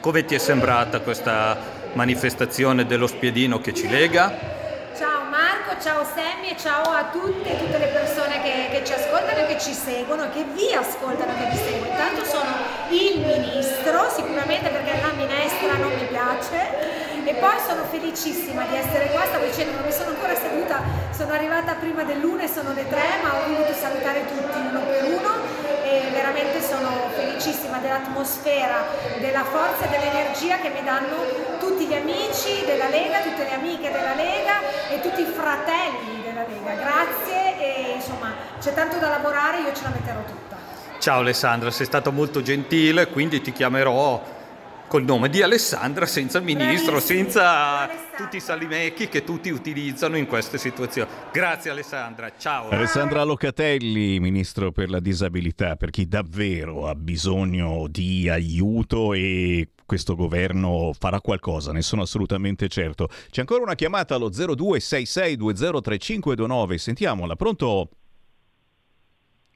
[0.00, 1.58] come ti è sembrata questa
[1.92, 4.32] manifestazione dello spiedino che ci lega?
[4.96, 9.36] Ciao Marco, ciao Sammy e ciao a tutte, tutte le persone che, che ci ascoltano
[9.36, 11.90] e che ci seguono e che vi ascoltano e che vi seguono.
[11.90, 12.50] Intanto sono
[12.88, 17.08] il ministro, sicuramente perché la minestra non mi piace.
[17.28, 20.80] E poi sono felicissima di essere qua, stavo dicendo non mi sono ancora seduta,
[21.18, 25.02] sono arrivata prima dell'una e sono le tre, ma ho voluto salutare tutti uno per
[25.02, 25.34] uno
[25.82, 28.86] e veramente sono felicissima dell'atmosfera,
[29.18, 33.90] della forza e dell'energia che mi danno tutti gli amici della Lega, tutte le amiche
[33.90, 36.80] della Lega e tutti i fratelli della Lega.
[36.80, 40.56] Grazie e insomma c'è tanto da lavorare, io ce la metterò tutta.
[41.00, 44.22] Ciao Alessandra, sei stata molto gentile, quindi ti chiamerò
[44.88, 50.26] col nome di Alessandra senza ministro, Bravissimo, senza tutti i salimecchi che tutti utilizzano in
[50.26, 51.08] queste situazioni.
[51.30, 52.70] Grazie Alessandra, ciao.
[52.70, 60.16] Alessandra Locatelli, ministro per la disabilità, per chi davvero ha bisogno di aiuto e questo
[60.16, 63.08] governo farà qualcosa, ne sono assolutamente certo.
[63.30, 67.90] C'è ancora una chiamata allo 0266203529, sentiamola, pronto?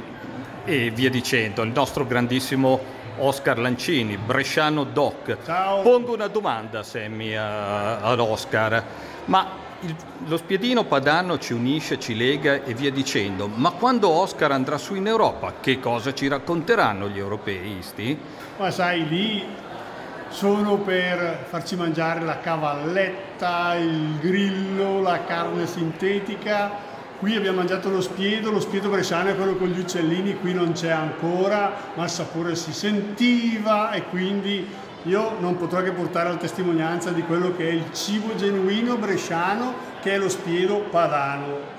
[0.64, 5.38] e via dicendo, il nostro grandissimo Oscar Lancini, Bresciano Doc.
[5.44, 5.82] Ciao.
[5.82, 8.84] Pongo una domanda, Sammy, a- ad Oscar.
[9.26, 9.94] Ma il-
[10.26, 13.48] lo spiedino padano ci unisce, ci lega e via dicendo.
[13.48, 18.16] Ma quando Oscar andrà su in Europa, che cosa ci racconteranno gli europeisti?
[18.58, 19.44] Ma sai, lì
[20.28, 26.86] sono per farci mangiare la cavalletta, il grillo, la carne sintetica.
[27.18, 30.72] Qui abbiamo mangiato lo spiedo, lo spiedo bresciano è quello con gli uccellini, qui non
[30.72, 34.66] c'è ancora, ma il sapore si sentiva e quindi
[35.02, 39.74] io non potrò che portare la testimonianza di quello che è il cibo genuino bresciano,
[40.00, 41.77] che è lo spiedo padano.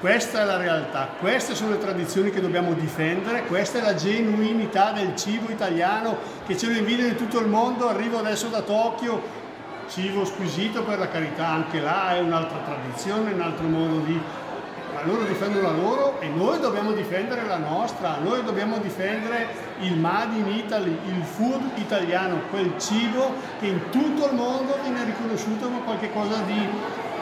[0.00, 4.92] Questa è la realtà, queste sono le tradizioni che dobbiamo difendere, questa è la genuinità
[4.92, 6.16] del cibo italiano
[6.46, 9.20] che ce lo invidiano in tutto il mondo, arrivo adesso da Tokyo,
[9.90, 14.18] cibo squisito per la carità, anche là è un'altra tradizione, un altro modo di...
[14.94, 19.48] Ma loro difendono la loro e noi dobbiamo difendere la nostra, noi dobbiamo difendere
[19.80, 25.04] il Made in Italy, il food italiano, quel cibo che in tutto il mondo viene
[25.04, 26.68] riconosciuto come qualcosa di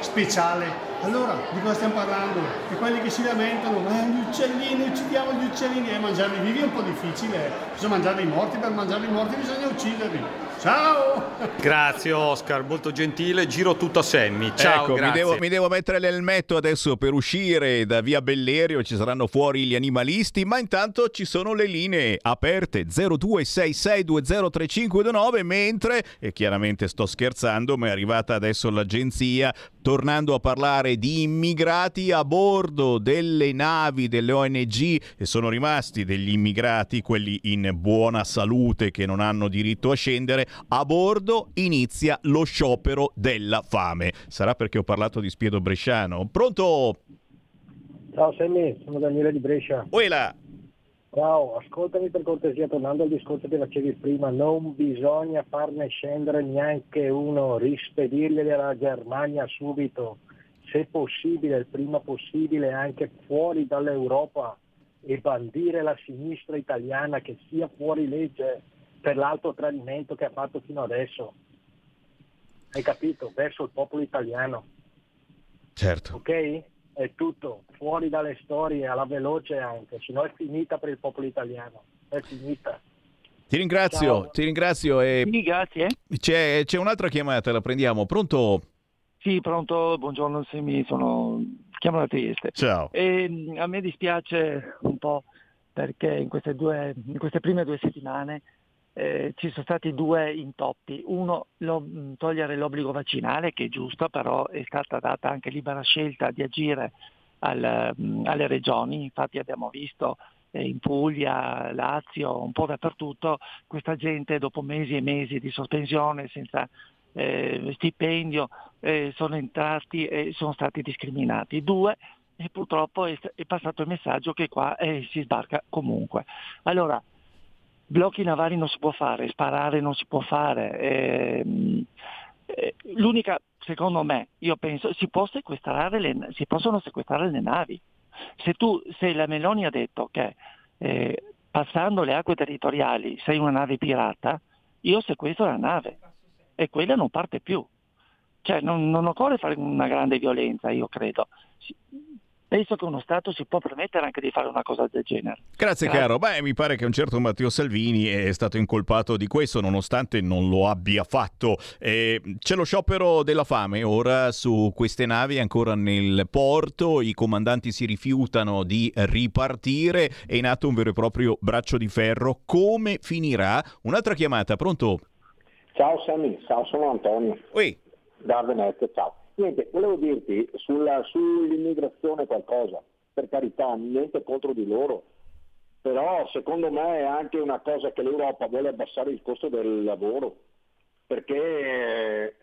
[0.00, 0.86] speciale.
[1.02, 2.40] Allora, di cosa stiamo parlando?
[2.68, 6.64] Di quelli che si lamentano, eh, gli uccellini, uccidiamo gli uccellini, e mangiarli vivi è
[6.64, 7.50] un po' difficile, eh.
[7.72, 10.47] bisogna mangiarli morti, per mangiarli morti bisogna ucciderli.
[10.60, 11.36] Ciao!
[11.60, 13.46] Grazie Oscar, molto gentile.
[13.46, 14.50] Giro tutto a Sammy.
[14.56, 15.20] Ciao, ecco, mi grazie.
[15.20, 19.76] devo, mi devo mettere l'elmetto adesso per uscire da via Bellerio, ci saranno fuori gli
[19.76, 27.86] animalisti, ma intanto ci sono le linee aperte 0266203529, mentre, e chiaramente sto scherzando, ma
[27.86, 29.54] è arrivata adesso l'agenzia,
[29.88, 36.28] tornando a parlare di immigrati a bordo delle navi delle ONG e sono rimasti degli
[36.28, 42.44] immigrati, quelli in buona salute che non hanno diritto a scendere, a bordo inizia lo
[42.44, 44.12] sciopero della fame.
[44.28, 46.28] Sarà perché ho parlato di Spiedo Bresciano.
[46.30, 46.98] Pronto?
[48.12, 49.86] Ciao Sammy, sono Daniele di Brescia.
[49.88, 50.34] Uela!
[51.10, 57.08] Ciao, ascoltami per cortesia, tornando al discorso che facevi prima, non bisogna farne scendere neanche
[57.08, 60.18] uno, rispedirli alla Germania subito,
[60.70, 64.56] se possibile, il prima possibile, anche fuori dall'Europa
[65.00, 68.60] e bandire la sinistra italiana che sia fuori legge
[69.00, 71.32] per l'alto tradimento che ha fatto fino adesso.
[72.72, 73.32] Hai capito?
[73.34, 74.66] Verso il popolo italiano.
[75.72, 76.16] Certo.
[76.16, 76.62] Ok?
[76.98, 81.28] È tutto, fuori dalle storie, alla veloce anche, se no è finita per il popolo
[81.28, 82.80] italiano, è finita.
[83.46, 84.30] Ti ringrazio, Ciao.
[84.30, 85.00] ti ringrazio.
[85.00, 85.86] E Sì, grazie.
[86.16, 88.04] c'è, c'è un'altra chiamata, la prendiamo.
[88.04, 88.62] Pronto?
[89.18, 91.40] Sì, pronto, buongiorno Semi, sono...
[91.78, 92.50] chiamo da Trieste.
[92.50, 92.90] Ciao.
[92.90, 95.22] E, a me dispiace un po'
[95.72, 98.42] perché in queste, due, in queste prime due settimane
[98.98, 101.02] eh, ci sono stati due intoppi.
[101.06, 105.80] Uno, lo- mh, togliere l'obbligo vaccinale, che è giusto, però è stata data anche libera
[105.82, 106.92] scelta di agire
[107.38, 109.04] al- mh, alle regioni.
[109.04, 110.16] Infatti abbiamo visto
[110.50, 113.38] eh, in Puglia, Lazio, un po' dappertutto,
[113.68, 116.68] questa gente dopo mesi e mesi di sospensione senza
[117.12, 118.48] eh, stipendio
[118.80, 121.62] eh, sono entrati e sono stati discriminati.
[121.62, 121.96] Due,
[122.34, 126.24] e purtroppo è, è passato il messaggio che qua eh, si sbarca comunque.
[126.64, 127.00] Allora,
[127.88, 130.78] blocchi navali non si può fare, sparare non si può fare.
[130.78, 131.84] ehm,
[132.46, 137.80] eh, l'unica, secondo me, io penso, si, può le, si possono sequestrare le navi.
[138.36, 140.34] Se, tu, se la Meloni ha detto che
[140.78, 144.40] eh, passando le acque territoriali sei una nave pirata,
[144.82, 145.98] io sequestro la nave
[146.54, 147.64] e quella non parte più.
[148.40, 151.28] Cioè non, non occorre fare una grande violenza, io credo.
[152.48, 155.42] Penso che uno Stato si può permettere anche di fare una cosa del genere.
[155.54, 156.16] Grazie, caro.
[156.16, 160.48] Beh, mi pare che un certo Matteo Salvini è stato incolpato di questo, nonostante non
[160.48, 161.56] lo abbia fatto.
[161.78, 167.70] Eh, c'è lo sciopero della fame ora su queste navi ancora nel porto, i comandanti
[167.70, 172.40] si rifiutano di ripartire, è in atto un vero e proprio braccio di ferro.
[172.46, 173.62] Come finirà?
[173.82, 175.00] Un'altra chiamata, pronto?
[175.74, 177.38] Ciao Sammy, ciao, sono Antonio.
[177.52, 177.78] Ui.
[178.16, 179.14] Da Venezia, ciao.
[179.38, 182.82] Niente, volevo dirti sulla, sull'immigrazione qualcosa,
[183.12, 185.04] per carità, niente contro di loro,
[185.80, 190.38] però secondo me è anche una cosa che l'Europa vuole abbassare il costo del lavoro,
[191.06, 192.34] perché eh,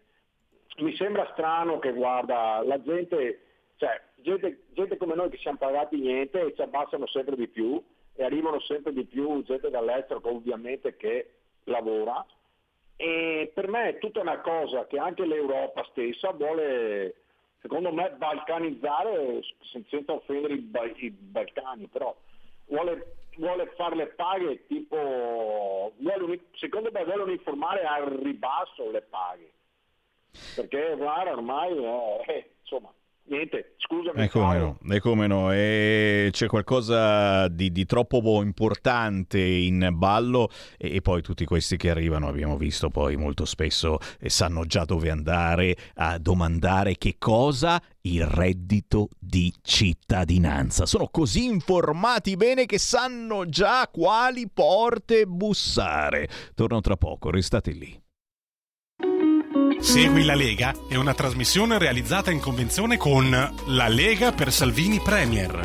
[0.78, 3.42] mi sembra strano che guarda, la gente,
[3.76, 7.84] cioè gente, gente come noi che siamo pagati niente e ci abbassano sempre di più
[8.14, 11.32] e arrivano sempre di più gente dall'estero ovviamente che
[11.66, 12.26] lavora
[12.98, 17.16] e per me è tutta una cosa che anche l'Europa stessa vuole,
[17.62, 19.42] secondo me, balcanizzare,
[19.90, 22.16] senza offendere i, i Balcani, però
[22.68, 29.52] vuole, vuole fare le paghe tipo, vuole, secondo me vuole uniformare al ribasso le paghe,
[30.56, 31.78] perché guarda ormai
[32.28, 32.94] eh, insomma
[33.28, 34.22] Niente, scusami.
[34.22, 35.52] E come no, e come no.
[35.52, 41.90] E c'è qualcosa di, di, troppo importante in ballo e, e, poi tutti questi che
[41.90, 47.82] arrivano, abbiamo visto poi molto spesso, e sanno già dove andare a domandare che cosa?
[48.02, 50.86] Il reddito di cittadinanza.
[50.86, 56.28] Sono così informati bene che sanno già quali porte bussare.
[56.54, 58.04] Torno tra poco, restate lì.
[59.86, 63.30] Segui la Lega è una trasmissione realizzata in convenzione con
[63.68, 65.62] La Lega per Salvini Premier.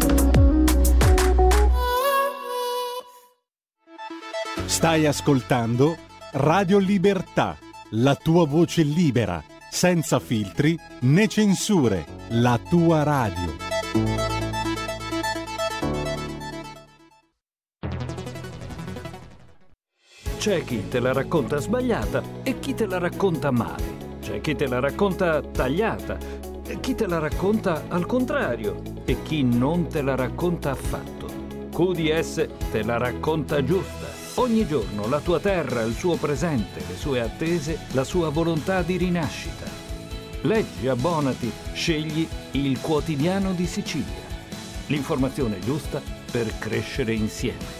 [4.67, 5.97] Stai ascoltando
[6.33, 7.57] Radio Libertà,
[7.93, 13.57] la tua voce libera, senza filtri né censure, la tua radio.
[20.37, 24.10] C'è chi te la racconta sbagliata e chi te la racconta male.
[24.31, 26.17] C'è chi te la racconta tagliata,
[26.81, 31.27] chi te la racconta al contrario e chi non te la racconta affatto.
[31.75, 34.07] QDS te la racconta giusta.
[34.41, 38.99] Ogni giorno la tua terra, il suo presente, le sue attese, la sua volontà di
[38.99, 39.67] rinascita.
[40.43, 44.29] Leggi, abbonati, scegli il quotidiano di Sicilia.
[44.87, 46.01] L'informazione giusta
[46.31, 47.80] per crescere insieme.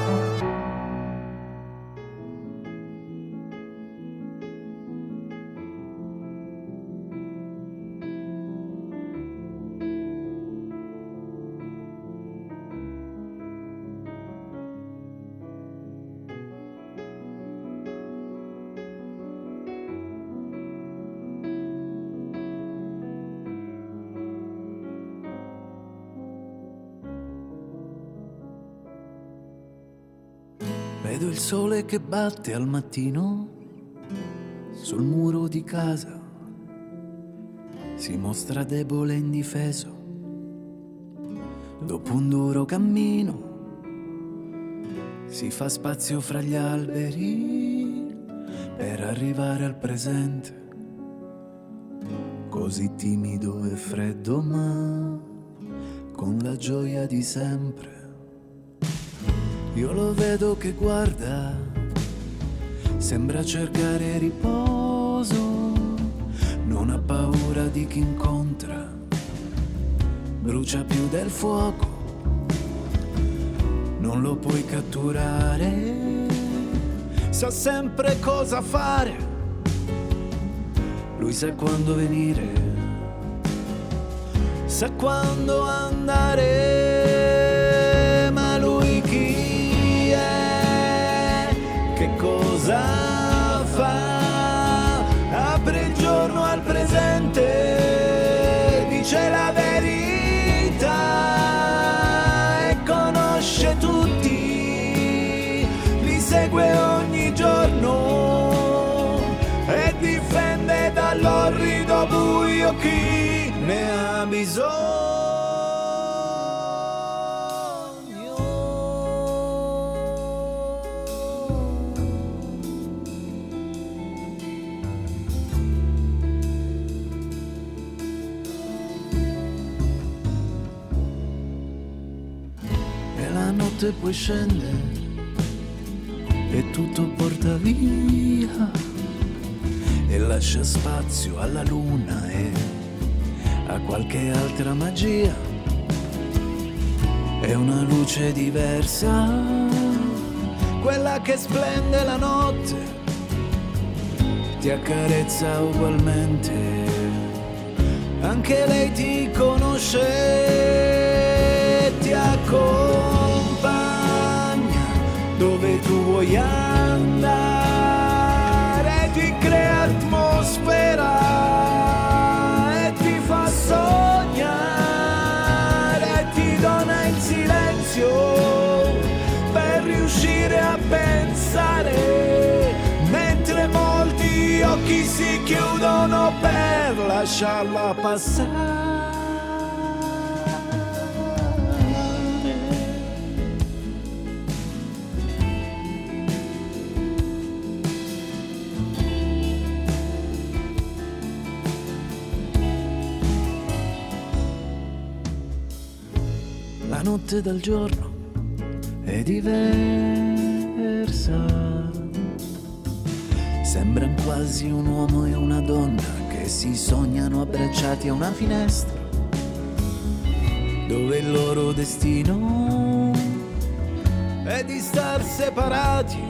[31.51, 33.49] Sole che batte al mattino
[34.71, 36.17] sul muro di casa.
[37.95, 39.89] Si mostra debole e indifeso.
[41.81, 43.49] Dopo un duro cammino
[45.25, 48.15] si fa spazio fra gli alberi
[48.77, 50.69] per arrivare al presente.
[52.47, 55.19] Così timido e freddo ma
[56.13, 58.00] con la gioia di sempre.
[59.75, 61.55] Io lo vedo che guarda,
[62.97, 65.73] sembra cercare riposo,
[66.65, 68.85] non ha paura di chi incontra,
[70.41, 71.87] brucia più del fuoco,
[73.99, 76.27] non lo puoi catturare,
[77.29, 79.15] sa sempre cosa fare,
[81.17, 82.49] lui sa quando venire,
[84.65, 86.80] sa quando andare,
[112.71, 114.89] buio chi ne ha bisogno.
[133.53, 134.71] notte poi scende
[136.51, 138.90] e tutto porta via
[140.27, 142.51] lascia spazio alla luna e
[143.67, 145.33] a qualche altra magia.
[147.41, 149.29] È una luce diversa,
[150.81, 152.75] quella che splende la notte,
[154.59, 156.53] ti accarezza ugualmente,
[158.21, 159.99] anche lei ti conosce,
[161.99, 163.49] ti accompagna
[165.37, 167.50] dove tu vuoi andare,
[187.21, 188.49] lasciarla passare.
[206.89, 208.09] La notte dal giorno
[209.03, 209.89] è diversa.
[213.63, 216.10] Sembrano quasi un uomo e una donna
[216.61, 218.93] si sognano abbracciati a una finestra,
[220.87, 223.11] dove il loro destino
[224.43, 226.23] è di star separati,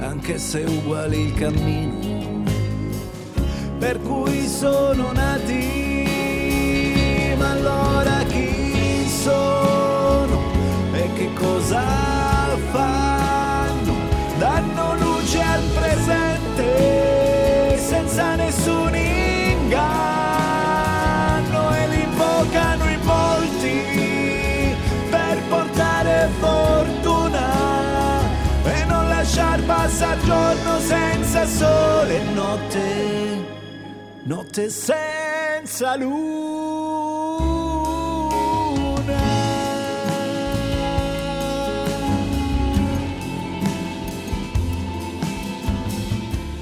[0.00, 2.44] anche se uguale il cammino
[3.78, 6.04] per cui sono nati.
[7.38, 10.52] Ma allora chi sono
[10.92, 11.95] e che cosa
[30.86, 33.44] senza sole notte,
[34.22, 35.96] notte senza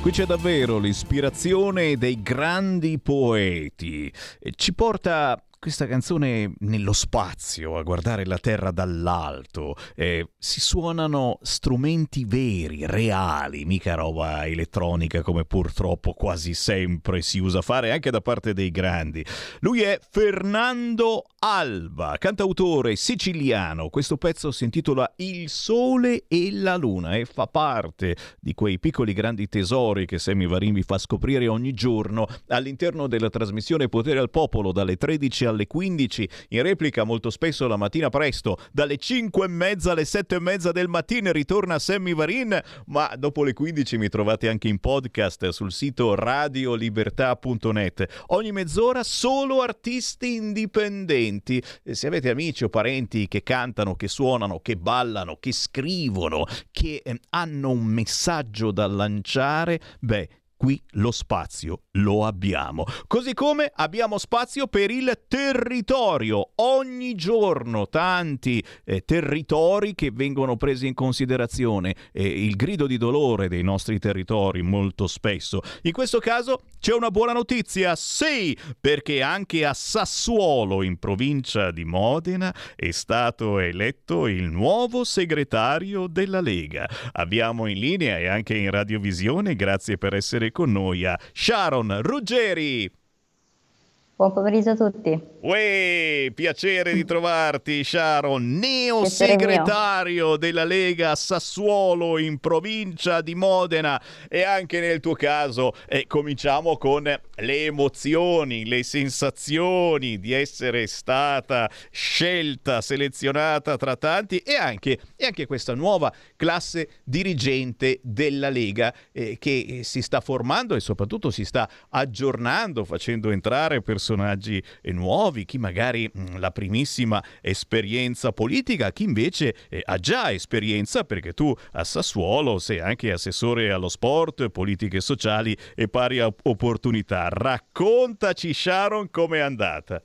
[0.01, 4.11] Qui c'è davvero l'ispirazione dei grandi poeti.
[4.39, 9.77] E Ci porta questa canzone nello spazio, a guardare la terra dall'alto.
[9.95, 17.63] Eh, si suonano strumenti veri, reali, mica roba elettronica come purtroppo quasi sempre si usa
[17.63, 19.25] fare anche da parte dei grandi.
[19.61, 23.89] Lui è Fernando Alba, cantautore siciliano.
[23.89, 29.15] Questo pezzo si intitola Il sole e la luna e fa parte di quei piccoli
[29.15, 34.71] grandi tesori che Sammy vi fa scoprire ogni giorno all'interno della trasmissione Potere al Popolo
[34.71, 39.93] dalle 13 alle 15, in replica molto spesso la mattina presto, dalle 5 e mezza
[39.93, 44.49] alle 7 e mezza del mattino ritorna Sammy Varin, ma dopo le 15 mi trovate
[44.49, 48.25] anche in podcast sul sito radiolibertà.net.
[48.29, 51.63] Ogni mezz'ora solo artisti indipendenti.
[51.85, 57.21] Se avete amici o parenti che cantano, che suonano, che ballano, che scrivono, che eh,
[57.31, 62.85] hanno un messaggio da lanciare, beh, qui lo spazio lo abbiamo.
[63.07, 66.53] Così come abbiamo spazio per il territorio.
[66.57, 71.95] Ogni giorno tanti eh, territori che vengono presi in considerazione.
[72.13, 75.61] Eh, il grido di dolore dei nostri territori molto spesso.
[75.83, 81.85] In questo caso c'è una buona notizia, sì, perché anche a Sassuolo, in provincia di
[81.85, 86.89] Modena, è stato eletto il nuovo segretario della Lega.
[87.13, 92.91] Abbiamo in linea e anche in radiovisione, grazie per essere con noi, a Sharon Ruggeri.
[94.17, 95.21] Buon pomeriggio a tutti.
[95.41, 104.45] Uè, piacere di trovarti Sharon, neo segretario della Lega Sassuolo in provincia di Modena e
[104.45, 112.81] anche nel tuo caso eh, cominciamo con le emozioni, le sensazioni di essere stata scelta,
[112.81, 119.81] selezionata tra tanti e anche, e anche questa nuova classe dirigente della Lega eh, che
[119.83, 126.11] si sta formando e soprattutto si sta aggiornando facendo entrare personaggi eh, nuovi, chi magari
[126.13, 132.59] mh, la primissima esperienza politica, chi invece eh, ha già esperienza perché tu a Sassuolo
[132.59, 137.29] sei anche assessore allo sport, politiche sociali e pari op- opportunità.
[137.31, 140.03] Raccontaci Sharon com'è andata.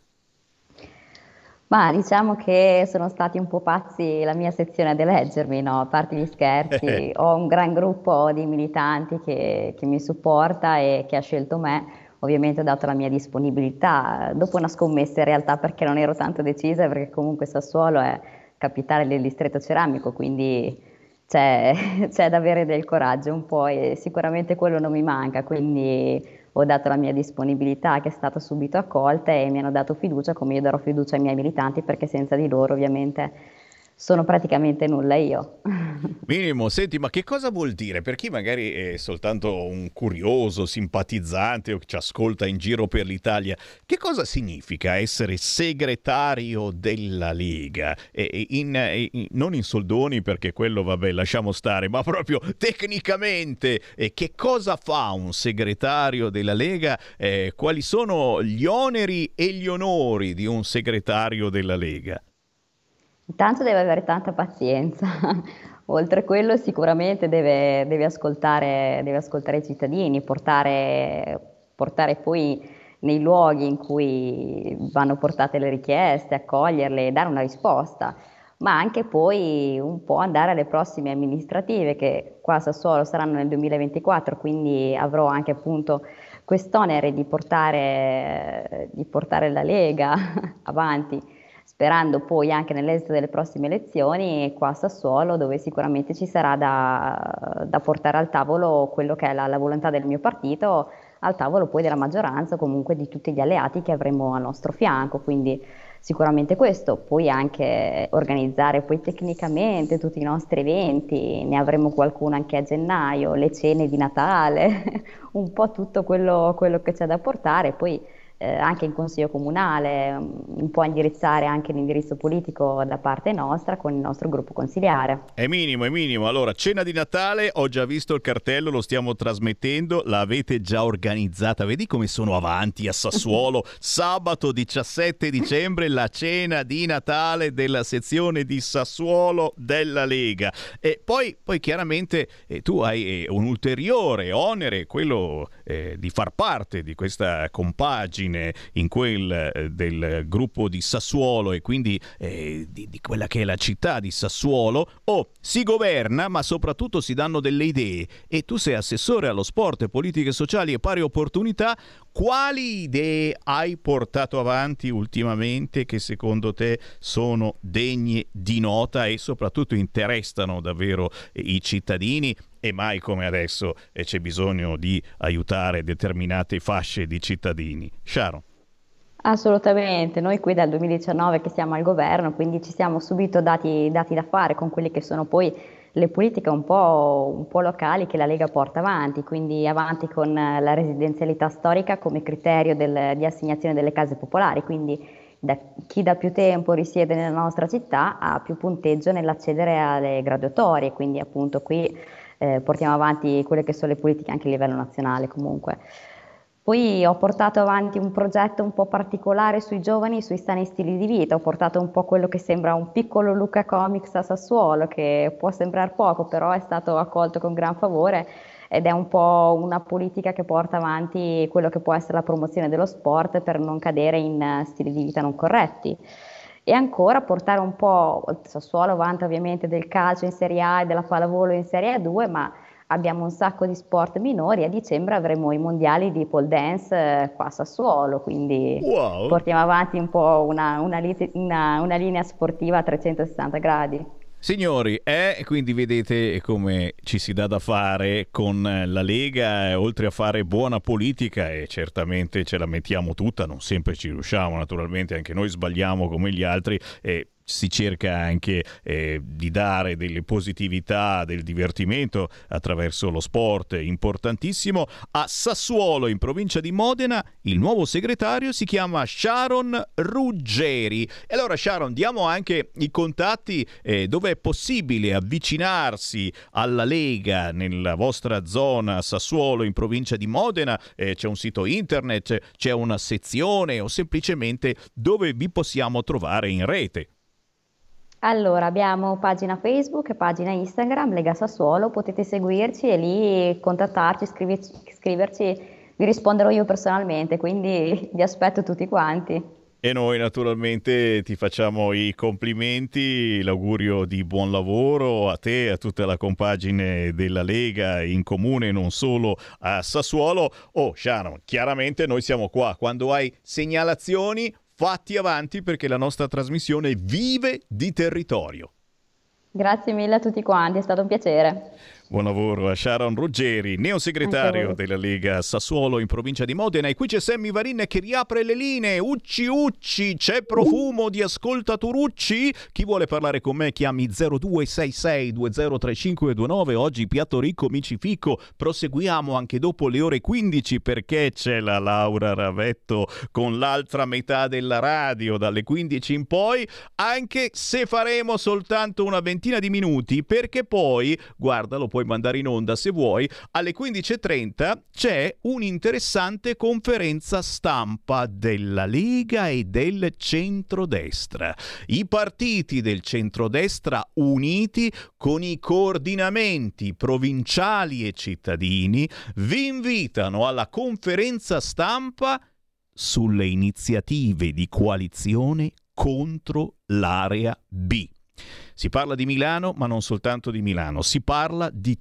[1.67, 5.81] Ma diciamo che sono stati un po' pazzi la mia sezione ad eleggermi, no?
[5.81, 11.05] A parte gli scherzi, ho un gran gruppo di militanti che, che mi supporta e
[11.07, 15.57] che ha scelto me, ovviamente ho dato la mia disponibilità, dopo una scommessa in realtà
[15.57, 18.19] perché non ero tanto decisa, perché comunque Sassuolo è,
[18.57, 20.77] capitale del distretto ceramico, quindi
[21.27, 21.73] c'è,
[22.11, 26.65] c'è da avere del coraggio un po' e sicuramente quello non mi manca, quindi ho
[26.65, 30.55] dato la mia disponibilità che è stata subito accolta e mi hanno dato fiducia come
[30.55, 33.31] io darò fiducia ai miei militanti perché senza di loro ovviamente
[33.99, 35.59] sono praticamente nulla io.
[36.25, 38.01] Minimo, senti, ma che cosa vuol dire?
[38.01, 43.57] Per chi magari è soltanto un curioso, simpatizzante o ci ascolta in giro per l'Italia,
[43.85, 47.93] che cosa significa essere segretario della Lega?
[48.13, 54.13] E in, in, non in soldoni, perché quello, vabbè, lasciamo stare, ma proprio tecnicamente, eh,
[54.13, 56.97] che cosa fa un segretario della Lega?
[57.17, 62.23] Eh, quali sono gli oneri e gli onori di un segretario della Lega?
[63.29, 65.05] Intanto deve avere tanta pazienza,
[65.85, 71.39] oltre a quello sicuramente deve, deve, ascoltare, deve ascoltare, i cittadini, portare,
[71.75, 72.59] portare, poi
[73.01, 78.15] nei luoghi in cui vanno portate le richieste, accoglierle e dare una risposta,
[78.57, 83.47] ma anche poi un po' andare alle prossime amministrative che qua a Sassuolo saranno nel
[83.47, 86.01] 2024, quindi avrò anche appunto
[86.43, 90.15] quest'onere di portare, di portare la Lega
[90.63, 91.37] avanti
[91.79, 97.63] sperando poi anche nell'esito delle prossime elezioni qua a Sassuolo dove sicuramente ci sarà da,
[97.65, 100.89] da portare al tavolo quello che è la, la, volontà del mio partito,
[101.19, 104.73] al tavolo poi della maggioranza o comunque di tutti gli alleati che avremo al nostro
[104.73, 105.65] fianco, quindi
[106.01, 112.57] sicuramente questo, poi anche organizzare poi tecnicamente tutti i nostri eventi, ne avremo qualcuno anche
[112.57, 114.83] a gennaio, le cene di Natale,
[115.31, 120.17] un po' tutto quello, quello che c'è da portare, poi eh, anche in consiglio comunale,
[120.17, 125.25] mm, un po' indirizzare anche l'indirizzo politico da parte nostra con il nostro gruppo consigliare.
[125.33, 126.27] È minimo, è minimo.
[126.27, 131.65] Allora, cena di Natale, ho già visto il cartello, lo stiamo trasmettendo, l'avete già organizzata.
[131.65, 133.65] Vedi come sono avanti a Sassuolo.
[133.77, 140.53] Sabato 17 dicembre la cena di Natale della sezione di Sassuolo della Lega.
[140.79, 146.31] E poi, poi chiaramente eh, tu hai eh, un ulteriore onere, quello eh, di far
[146.31, 152.87] parte di questa compagine in, quel eh, del gruppo di Sassuolo e quindi eh, di,
[152.89, 157.13] di, quella che è la città di Sassuolo, o oh, si governa ma soprattutto si
[157.13, 158.07] danno delle idee.
[158.27, 161.77] E tu sei assessore allo sport, politiche sociali e pari opportunità,
[162.11, 169.75] quali idee hai portato avanti ultimamente che secondo te sono degne di nota e soprattutto
[169.75, 177.07] interessano davvero i cittadini e mai come adesso eh, c'è bisogno di aiutare determinate fasce
[177.07, 177.91] di cittadini.
[178.03, 178.41] Sharon.
[179.21, 184.13] Assolutamente, noi qui dal 2019 che siamo al governo, quindi ci siamo subito dati, dati
[184.13, 185.53] da fare con quelle che sono poi
[185.91, 190.33] le politiche un po', un po', locali che la Lega porta avanti, quindi avanti con
[190.33, 194.97] la residenzialità storica come criterio del, di assegnazione delle case popolari, quindi
[195.39, 195.57] da,
[195.87, 201.19] chi da più tempo risiede nella nostra città ha più punteggio nell'accedere alle graduatorie, quindi
[201.19, 201.93] appunto qui
[202.39, 205.77] eh, portiamo avanti quelle che sono le politiche anche a livello nazionale comunque.
[206.61, 211.07] Poi ho portato avanti un progetto un po' particolare sui giovani, sui sani stili di
[211.07, 215.35] vita, ho portato un po' quello che sembra un piccolo Luca Comics a Sassuolo, che
[215.37, 218.27] può sembrare poco, però è stato accolto con gran favore
[218.69, 222.69] ed è un po' una politica che porta avanti quello che può essere la promozione
[222.69, 225.97] dello sport per non cadere in stili di vita non corretti
[226.69, 231.01] e ancora portare un po', Sassuolo vanta ovviamente del calcio in Serie A e della
[231.01, 232.53] pallavolo in Serie A2, ma
[232.85, 237.33] abbiamo un sacco di sport minori, a dicembre avremo i mondiali di pole dance eh,
[237.35, 239.27] qua a Sassuolo, quindi wow.
[239.27, 241.01] portiamo avanti un po' una, una,
[241.33, 244.05] una, una linea sportiva a 360 gradi.
[244.41, 250.11] Signori, eh, quindi vedete come ci si dà da fare con la Lega, oltre a
[250.11, 255.33] fare buona politica e certamente ce la mettiamo tutta, non sempre ci riusciamo, naturalmente anche
[255.33, 261.41] noi sbagliamo come gli altri e si cerca anche eh, di dare delle positività, del
[261.41, 264.85] divertimento attraverso lo sport, importantissimo.
[265.11, 271.03] A Sassuolo, in provincia di Modena, il nuovo segretario si chiama Sharon Ruggeri.
[271.03, 277.95] E allora Sharon, diamo anche i contatti eh, dove è possibile avvicinarsi alla Lega nella
[277.95, 280.79] vostra zona Sassuolo, in provincia di Modena.
[280.95, 286.65] Eh, c'è un sito internet, c'è una sezione o semplicemente dove vi possiamo trovare in
[286.65, 287.09] rete.
[288.21, 294.73] Allora, abbiamo pagina Facebook e pagina Instagram, Lega Sassuolo, potete seguirci e lì contattarci, scriverci,
[294.93, 295.43] scriverci,
[295.95, 299.57] vi risponderò io personalmente, quindi vi aspetto tutti quanti.
[299.81, 305.77] E noi naturalmente ti facciamo i complimenti, l'augurio di buon lavoro a te, e a
[305.77, 310.51] tutta la compagine della Lega in comune, non solo a Sassuolo.
[310.73, 312.75] Oh, Sharon, chiaramente noi siamo qua.
[312.77, 318.71] Quando hai segnalazioni, fatti avanti perché la nostra trasmissione vive di territorio.
[319.51, 321.71] Grazie mille a tutti quanti, è stato un piacere.
[322.11, 326.87] Buon lavoro a Sharon Ruggeri, neosegretario della Lega Sassuolo in provincia di Modena.
[326.87, 328.97] E qui c'è Sammy Varin che riapre le linee.
[328.97, 332.51] Ucci Ucci, c'è profumo di ascoltatorucci?
[332.71, 336.73] Chi vuole parlare con me chiami 0266 203529.
[336.73, 338.41] Oggi piatto ricco micifico.
[338.57, 344.79] Proseguiamo anche dopo le ore 15 perché c'è la Laura Ravetto con l'altra metà della
[344.79, 346.67] radio dalle 15 in poi.
[346.95, 352.37] Anche se faremo soltanto una ventina di minuti perché poi, guarda, lo puoi puoi mandare
[352.37, 361.53] in onda se vuoi, alle 15.30 c'è un'interessante conferenza stampa della Lega e del centrodestra.
[361.87, 371.59] I partiti del centrodestra uniti con i coordinamenti provinciali e cittadini vi invitano alla conferenza
[371.59, 372.41] stampa
[372.93, 378.07] sulle iniziative di coalizione contro l'area B.
[378.79, 381.99] Si parla di Milano, ma non soltanto di Milano, si parla di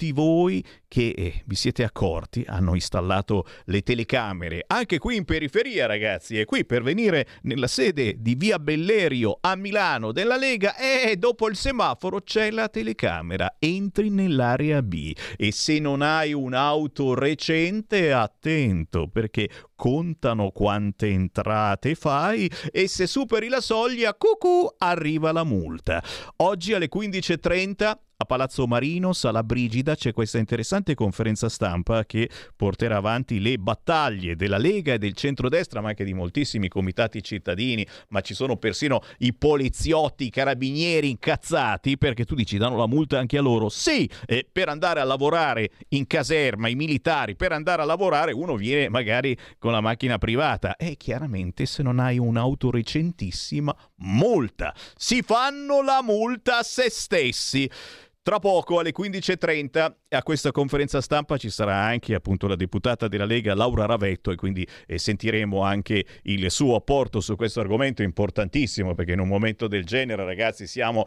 [0.00, 5.84] tutti voi che eh, vi siete accorti hanno installato le telecamere anche qui in periferia
[5.84, 11.10] ragazzi e qui per venire nella sede di via Bellerio a Milano della Lega e
[11.10, 13.56] eh, dopo il semaforo c'è la telecamera.
[13.58, 22.50] Entri nell'area B e se non hai un'auto recente attento perché contano quante entrate fai
[22.72, 26.02] e se superi la soglia cucù arriva la multa.
[26.36, 32.96] Oggi alle 15.30 a Palazzo Marino, Sala Brigida, c'è questa interessante conferenza stampa che porterà
[32.96, 38.20] avanti le battaglie della Lega e del centrodestra, ma anche di moltissimi comitati cittadini, ma
[38.20, 43.38] ci sono persino i poliziotti, i carabinieri incazzati perché tu dici danno la multa anche
[43.38, 43.70] a loro.
[43.70, 48.54] Sì, eh, per andare a lavorare in caserma, i militari, per andare a lavorare uno
[48.56, 54.74] viene magari con la macchina privata e chiaramente se non hai un'auto recentissima, multa.
[54.94, 57.70] Si fanno la multa a se stessi.
[58.22, 63.24] Tra poco alle 15.30 a questa conferenza stampa ci sarà anche appunto la deputata della
[63.24, 68.94] Lega Laura Ravetto e quindi eh, sentiremo anche il suo apporto su questo argomento importantissimo
[68.94, 71.06] perché in un momento del genere ragazzi siamo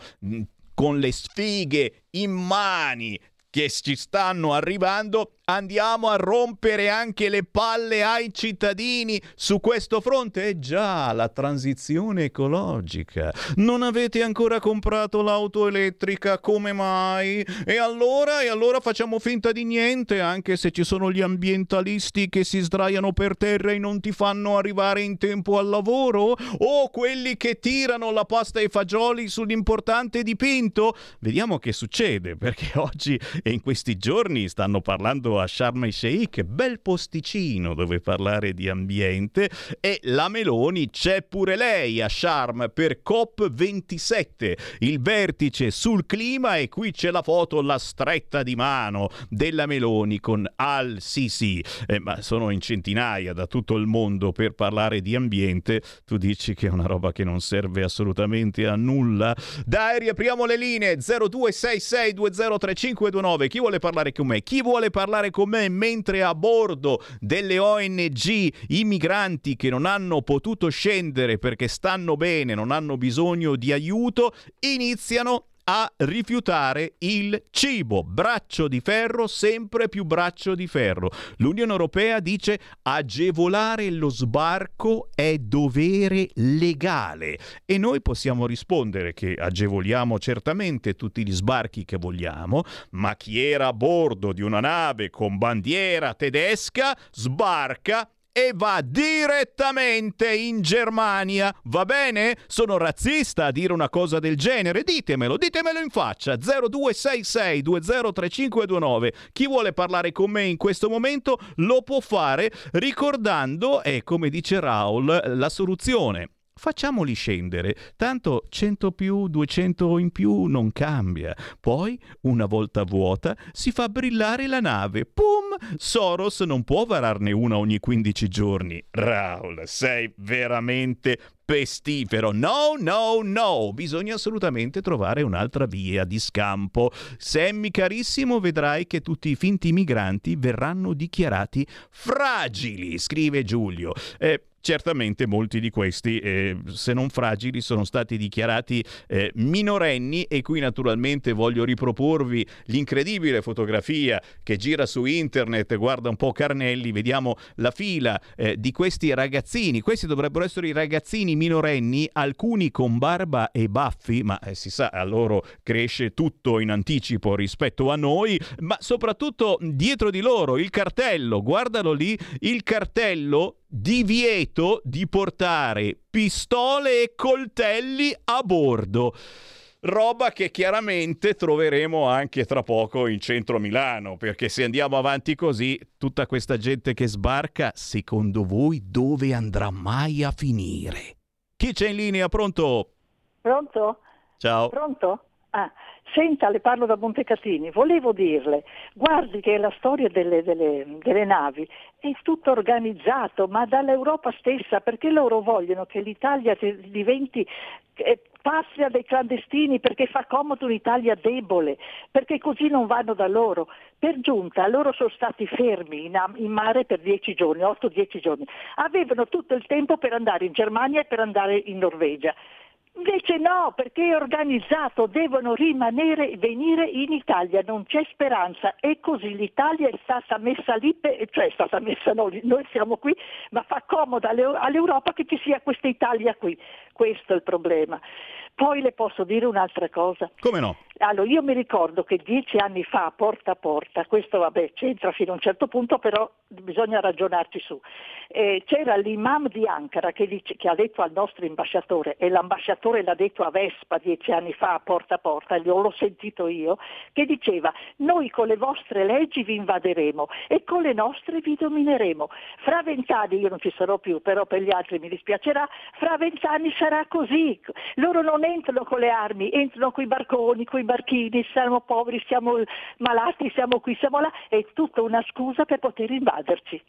[0.74, 3.20] con le sfighe in mani
[3.52, 10.48] che ci stanno arrivando, andiamo a rompere anche le palle ai cittadini su questo fronte?
[10.48, 13.34] Eh già, la transizione ecologica.
[13.56, 17.46] Non avete ancora comprato l'auto elettrica, come mai?
[17.66, 22.44] E allora, e allora facciamo finta di niente, anche se ci sono gli ambientalisti che
[22.44, 26.38] si sdraiano per terra e non ti fanno arrivare in tempo al lavoro?
[26.60, 30.96] O quelli che tirano la pasta ai fagioli sull'importante dipinto?
[31.20, 36.44] Vediamo che succede, perché oggi e in questi giorni stanno parlando a Sharm el Sheikh,
[36.44, 39.50] bel posticino dove parlare di ambiente
[39.80, 46.70] e la Meloni c'è pure lei a Sharm per COP27, il vertice sul clima e
[46.70, 52.52] qui c'è la foto, la stretta di mano della Meloni con Al-Sisi, eh, ma sono
[52.52, 56.86] in centinaia da tutto il mondo per parlare di ambiente, tu dici che è una
[56.86, 59.36] roba che non serve assolutamente a nulla?
[59.66, 63.48] Dai, riapriamo le linee 0266203529 9.
[63.48, 64.42] Chi vuole parlare con me?
[64.42, 70.22] Chi vuole parlare con me mentre a bordo delle ONG i migranti che non hanno
[70.22, 78.04] potuto scendere perché stanno bene, non hanno bisogno di aiuto, iniziano a rifiutare il cibo.
[78.04, 81.10] Braccio di ferro, sempre più braccio di ferro.
[81.38, 90.20] L'Unione Europea dice agevolare lo sbarco è dovere legale e noi possiamo rispondere che agevoliamo
[90.20, 95.38] certamente tutti gli sbarchi che vogliamo, ma chi era a bordo di una nave con
[95.38, 101.56] bandiera tedesca sbarca e va direttamente in Germania.
[101.66, 102.36] Va bene?
[102.48, 104.84] Sono razzista a dire una cosa del genere?
[104.84, 106.36] Ditemelo, ditemelo in faccia.
[106.36, 109.14] 0266 203529.
[109.32, 114.60] Chi vuole parlare con me in questo momento lo può fare ricordando, e come dice
[114.60, 121.36] Raul, la soluzione facciamoli scendere, tanto 100 più, 200 in più non cambia.
[121.60, 125.06] Poi, una volta vuota, si fa brillare la nave.
[125.06, 125.56] Pum!
[125.78, 128.84] Soros non può vararne una ogni 15 giorni.
[128.92, 132.32] Raul, sei veramente pestifero.
[132.32, 136.92] No, no, no, bisogna assolutamente trovare un'altra via di scampo.
[137.18, 143.94] Sammy carissimo, vedrai che tutti i finti migranti verranno dichiarati fragili, scrive Giulio.
[144.18, 150.42] Eh, certamente molti di questi, eh, se non fragili, sono stati dichiarati eh, minorenni e
[150.42, 157.36] qui naturalmente voglio riproporvi l'incredibile fotografia che gira su internet, guarda un po' Carnelli, vediamo
[157.56, 163.52] la fila eh, di questi ragazzini, questi dovrebbero essere i ragazzini minorenni, alcuni con barba
[163.52, 168.40] e baffi, ma eh, si sa, a loro cresce tutto in anticipo rispetto a noi,
[168.60, 177.02] ma soprattutto dietro di loro il cartello, guardalo lì, il cartello divieto di portare pistole
[177.02, 179.16] e coltelli a bordo.
[179.80, 185.78] Roba che chiaramente troveremo anche tra poco in centro Milano, perché se andiamo avanti così,
[185.98, 191.18] tutta questa gente che sbarca, secondo voi dove andrà mai a finire?
[191.58, 192.30] Chi c'è in linea?
[192.30, 192.94] Pronto?
[193.42, 194.00] Pronto?
[194.38, 194.70] Ciao.
[194.70, 195.26] Pronto?
[195.50, 195.72] Ah,
[196.14, 197.72] senta, le parlo da Montecatini.
[197.72, 198.64] Volevo dirle,
[198.94, 201.68] guardi che la storia delle, delle, delle navi
[202.00, 207.46] è tutto organizzato, ma dall'Europa stessa, perché loro vogliono che l'Italia diventi
[207.96, 211.78] eh, patria dei clandestini perché fa comodo un'Italia debole,
[212.12, 213.68] perché così non vanno da loro.
[213.98, 218.46] Per giunta loro sono stati fermi in, in mare per dieci giorni, 8-10 giorni.
[218.76, 222.36] Avevano tutto il tempo per andare in Germania e per andare in Norvegia.
[222.96, 229.00] Invece no, perché è organizzato, devono rimanere e venire in Italia, non c'è speranza e
[229.00, 230.96] così l'Italia è stata messa lì,
[231.32, 233.16] cioè è stata messa no, noi siamo qui,
[233.50, 236.56] ma fa comodo all'Europa che ci sia questa Italia qui,
[236.94, 238.00] questo è il problema.
[238.56, 240.30] Poi le posso dire un'altra cosa.
[240.40, 240.76] Come no?
[241.00, 245.32] Allora, io mi ricordo che dieci anni fa, porta a porta, questo vabbè c'entra fino
[245.32, 247.80] a un certo punto, però bisogna ragionarci su,
[248.28, 253.02] eh, c'era l'imam di Ankara che, dice, che, ha detto al nostro ambasciatore, e l'ambasciatore
[253.04, 256.78] l'ha detto a Vespa dieci anni fa, porta a porta, l'ho sentito io,
[257.12, 262.30] che diceva noi con le vostre leggi vi invaderemo e con le nostre vi domineremo.
[262.60, 265.68] Fra vent'anni, io non ci sarò più, però per gli altri mi dispiacerà,
[265.98, 267.60] fra vent'anni sarà così.
[267.96, 272.24] Loro non entrano con le armi, entrano con i barconi, con i barchini, siamo poveri,
[272.28, 272.62] siamo
[272.98, 276.82] malati, siamo qui, siamo là, è tutta una scusa per poter invaderci.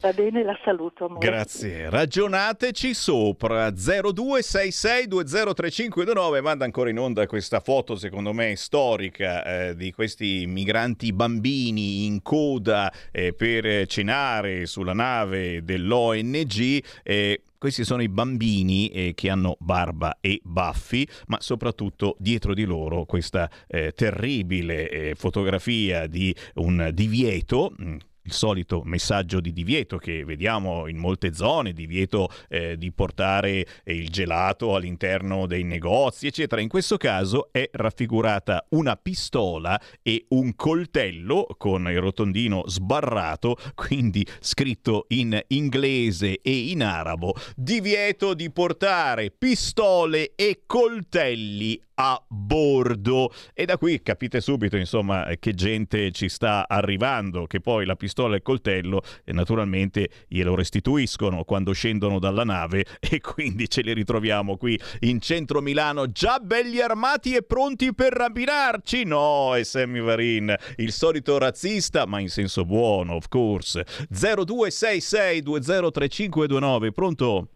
[0.00, 1.04] Va bene, la saluto.
[1.04, 1.26] Amore.
[1.26, 1.90] Grazie.
[1.90, 6.40] Ragionateci sopra 0266203529.
[6.40, 12.22] Manda ancora in onda questa foto, secondo me, storica eh, di questi migranti bambini in
[12.22, 16.82] coda eh, per cenare sulla nave dell'ONG.
[17.02, 22.64] Eh, questi sono i bambini eh, che hanno barba e baffi, ma soprattutto dietro di
[22.64, 27.96] loro questa eh, terribile eh, fotografia di un divieto mm,
[28.30, 34.08] il solito messaggio di divieto che vediamo in molte zone, divieto eh, di portare il
[34.08, 36.60] gelato all'interno dei negozi, eccetera.
[36.60, 44.24] In questo caso è raffigurata una pistola e un coltello con il rotondino sbarrato, quindi
[44.38, 53.30] scritto in inglese e in arabo, divieto di portare pistole e coltelli a bordo.
[53.52, 58.32] E da qui capite subito insomma che gente ci sta arrivando che poi la pistola
[58.32, 63.92] e il coltello e naturalmente glielo restituiscono quando scendono dalla nave e quindi ce li
[63.92, 70.00] ritroviamo qui in centro Milano già belli armati e pronti per rapinarci no è Sammy
[70.00, 73.84] Varin il solito razzista ma in senso buono of course.
[74.08, 77.48] 0266 203529 pronto?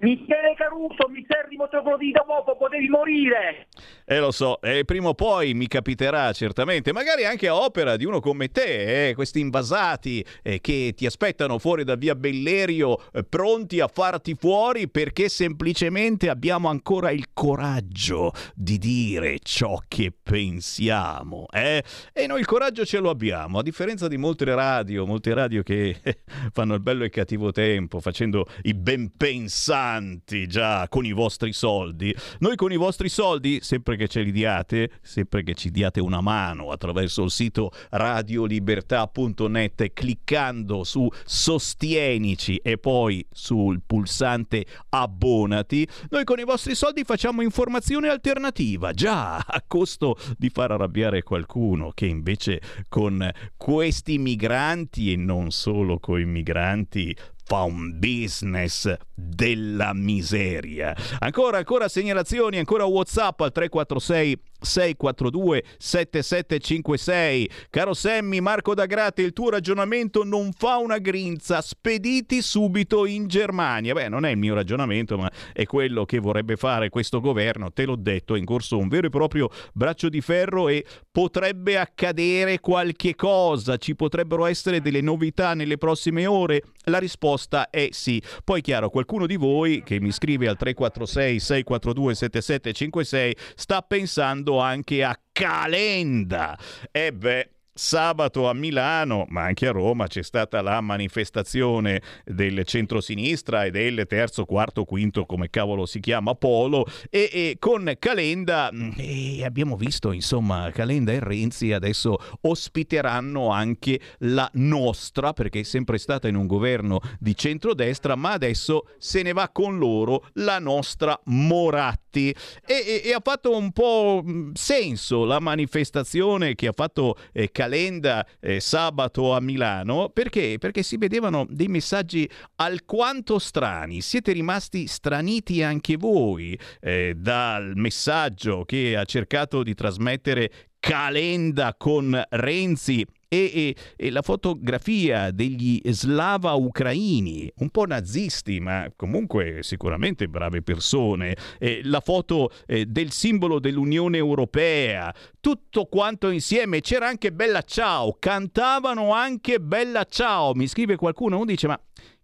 [0.00, 3.66] Michele Caruso, miserrimo troglodita uomo, potevi morire!
[4.04, 8.04] Eh lo so, e prima o poi mi capiterà certamente, magari anche a opera di
[8.04, 13.24] uno come te, eh, questi invasati eh, che ti aspettano fuori da via Bellerio, eh,
[13.24, 21.46] pronti a farti fuori perché semplicemente abbiamo ancora il coraggio di dire ciò che pensiamo.
[21.50, 21.82] Eh?
[22.12, 25.96] E noi il coraggio ce lo abbiamo, a differenza di molte radio, molte radio che
[26.52, 31.12] fanno il bello e il cattivo tempo, facendo i ben pensanti avanti già con i
[31.12, 32.14] vostri soldi.
[32.40, 36.20] Noi con i vostri soldi, sempre che ce li diate, sempre che ci diate una
[36.20, 46.38] mano attraverso il sito radiolibertà.net cliccando su sostienici e poi sul pulsante abbonati, noi con
[46.38, 52.60] i vostri soldi facciamo informazione alternativa, già a costo di far arrabbiare qualcuno che invece
[52.88, 57.16] con questi migranti e non solo con i migranti
[57.48, 60.94] fa un business della miseria.
[61.20, 67.50] Ancora, ancora segnalazioni, ancora WhatsApp al 346 642 7756.
[67.70, 73.26] Caro Semmi, Marco da Grate, il tuo ragionamento non fa una grinza, spediti subito in
[73.26, 73.94] Germania.
[73.94, 77.72] Beh, non è il mio ragionamento, ma è quello che vorrebbe fare questo governo.
[77.72, 81.78] Te l'ho detto, è in corso un vero e proprio braccio di ferro e potrebbe
[81.78, 86.62] accadere qualche cosa, ci potrebbero essere delle novità nelle prossime ore.
[86.84, 88.22] La risposta è sì.
[88.44, 95.04] Poi chiaro, qualcuno di voi che mi scrive al 346 642 7756 sta pensando anche
[95.04, 96.58] a Calenda.
[96.90, 103.66] E beh, Sabato a Milano, ma anche a Roma, c'è stata la manifestazione del centro-sinistra
[103.66, 108.90] e del terzo, quarto, quinto, come cavolo si chiama, Polo, e, e con Calenda, mm,
[108.96, 115.98] e abbiamo visto, insomma, Calenda e Renzi adesso ospiteranno anche la nostra, perché è sempre
[115.98, 121.16] stata in un governo di centrodestra, ma adesso se ne va con loro la nostra
[121.26, 122.07] Moratti.
[122.10, 122.34] E,
[122.66, 128.26] e, e ha fatto un po' mm, senso la manifestazione che ha fatto eh, Calenda
[128.40, 130.10] eh, sabato a Milano.
[130.10, 130.56] Perché?
[130.58, 134.00] Perché si vedevano dei messaggi alquanto strani.
[134.00, 142.20] Siete rimasti straniti anche voi eh, dal messaggio che ha cercato di trasmettere Calenda con
[142.30, 150.28] Renzi e, e, e, la fotografia degli slava ucraini, un po' nazisti, ma comunque sicuramente
[150.28, 156.80] brave persone, e la foto eh, del simbolo dell'Unione Europea, tutto quanto insieme.
[156.80, 160.54] C'era anche Bella Ciao, cantavano anche Bella Ciao.
[160.54, 161.78] Mi scrive qualcuno, uno dice: Ma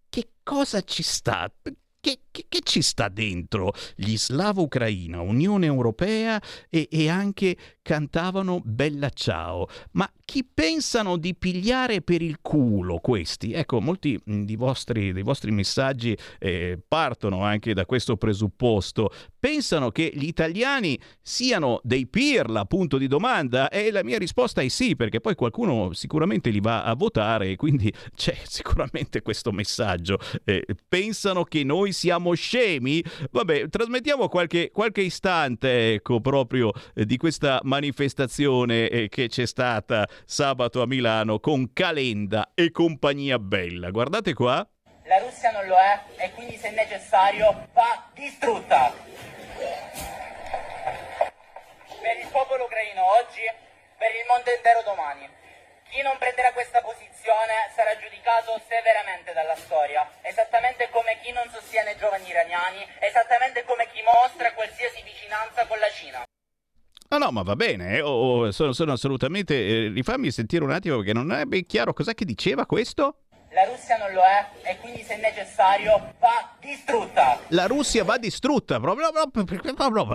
[0.08, 1.52] che cosa ci sta?
[2.00, 3.72] Che, che, che, ci sta dentro?
[3.94, 9.68] Gli slavo-ucraina, Unione Europea e, e, anche cantavano Bella Ciao.
[9.92, 13.52] Ma chi pensano di pigliare per il culo questi?
[13.52, 14.20] Ecco, molti
[14.56, 19.12] vostri, dei vostri messaggi eh, partono anche da questo presupposto.
[19.38, 23.68] Pensano che gli italiani siano dei pirla, punto di domanda?
[23.68, 27.56] E la mia risposta è sì, perché poi qualcuno sicuramente li va a votare e
[27.56, 30.18] quindi c'è sicuramente questo messaggio.
[30.44, 33.04] Eh, pensano che noi siamo scemi?
[33.30, 40.08] Vabbè, trasmettiamo qualche, qualche istante, ecco, proprio eh, di questa manifestazione eh, che c'è stata
[40.24, 43.90] sabato a Milano con Calenda e compagnia bella.
[43.90, 44.66] Guardate qua.
[45.06, 48.92] La Russia non lo è e quindi se necessario va distrutta.
[52.00, 53.44] Per il popolo ucraino oggi,
[53.98, 55.43] per il mondo intero domani.
[55.94, 61.92] Chi non prenderà questa posizione sarà giudicato severamente dalla storia, esattamente come chi non sostiene
[61.92, 66.24] i giovani iraniani, esattamente come chi mostra qualsiasi vicinanza con la Cina.
[67.10, 68.00] No, no, ma va bene, eh?
[68.00, 69.54] oh, sono, sono, assolutamente...
[69.54, 73.18] Eh, rifammi sentire un attimo perché non è ben chiaro cos'è che diceva questo?
[73.50, 77.38] La Russia non lo è e quindi se necessario va distrutta.
[77.48, 79.12] La Russia va distrutta, proprio,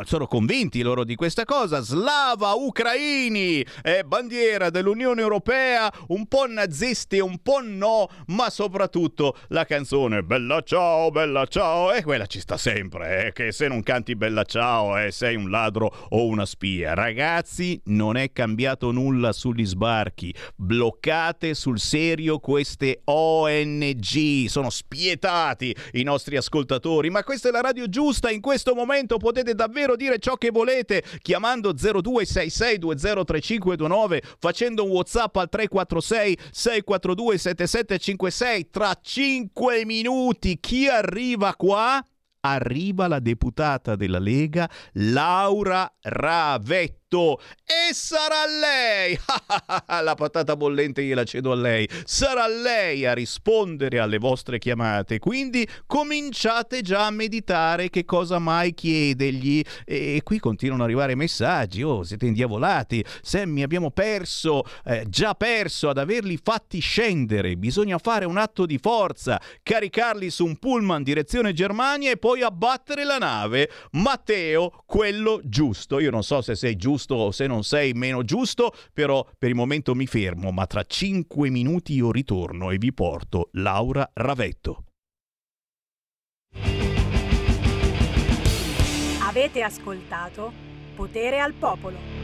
[0.05, 1.81] sono convinti loro di questa cosa.
[1.81, 9.65] Slava ucraini, è bandiera dell'Unione Europea, un po' nazisti, un po' no, ma soprattutto la
[9.65, 14.15] canzone Bella ciao, bella ciao, e quella ci sta sempre, eh, che se non canti
[14.15, 16.93] Bella ciao eh, sei un ladro o una spia.
[16.93, 24.47] Ragazzi, non è cambiato nulla sugli sbarchi, bloccate sul serio queste ONG.
[24.47, 28.31] Sono spietati i nostri ascoltatori, ma questa è la radio giusta.
[28.31, 35.49] In questo momento potete davvero dire ciò che volete chiamando 0266203529, facendo un WhatsApp al
[35.49, 38.69] 346 642 7756.
[38.69, 42.03] Tra 5 minuti chi arriva qua?
[42.41, 49.17] Arriva la deputata della Lega Laura Ravetti detto e sarà lei,
[50.03, 55.67] la patata bollente gliela cedo a lei, sarà lei a rispondere alle vostre chiamate, quindi
[55.85, 59.61] cominciate già a meditare che cosa mai chiedergli.
[59.85, 65.89] E qui continuano ad arrivare messaggi, oh siete indiavolati, Sammy abbiamo perso, eh, già perso
[65.89, 71.53] ad averli fatti scendere, bisogna fare un atto di forza, caricarli su un pullman direzione
[71.53, 76.98] Germania e poi abbattere la nave, Matteo, quello giusto, io non so se sei giusto
[76.99, 80.83] giusto o se non sei meno giusto, però per il momento mi fermo, ma tra
[80.83, 84.83] 5 minuti io ritorno e vi porto Laura Ravetto.
[89.21, 90.51] Avete ascoltato
[90.95, 92.18] Potere al Popolo.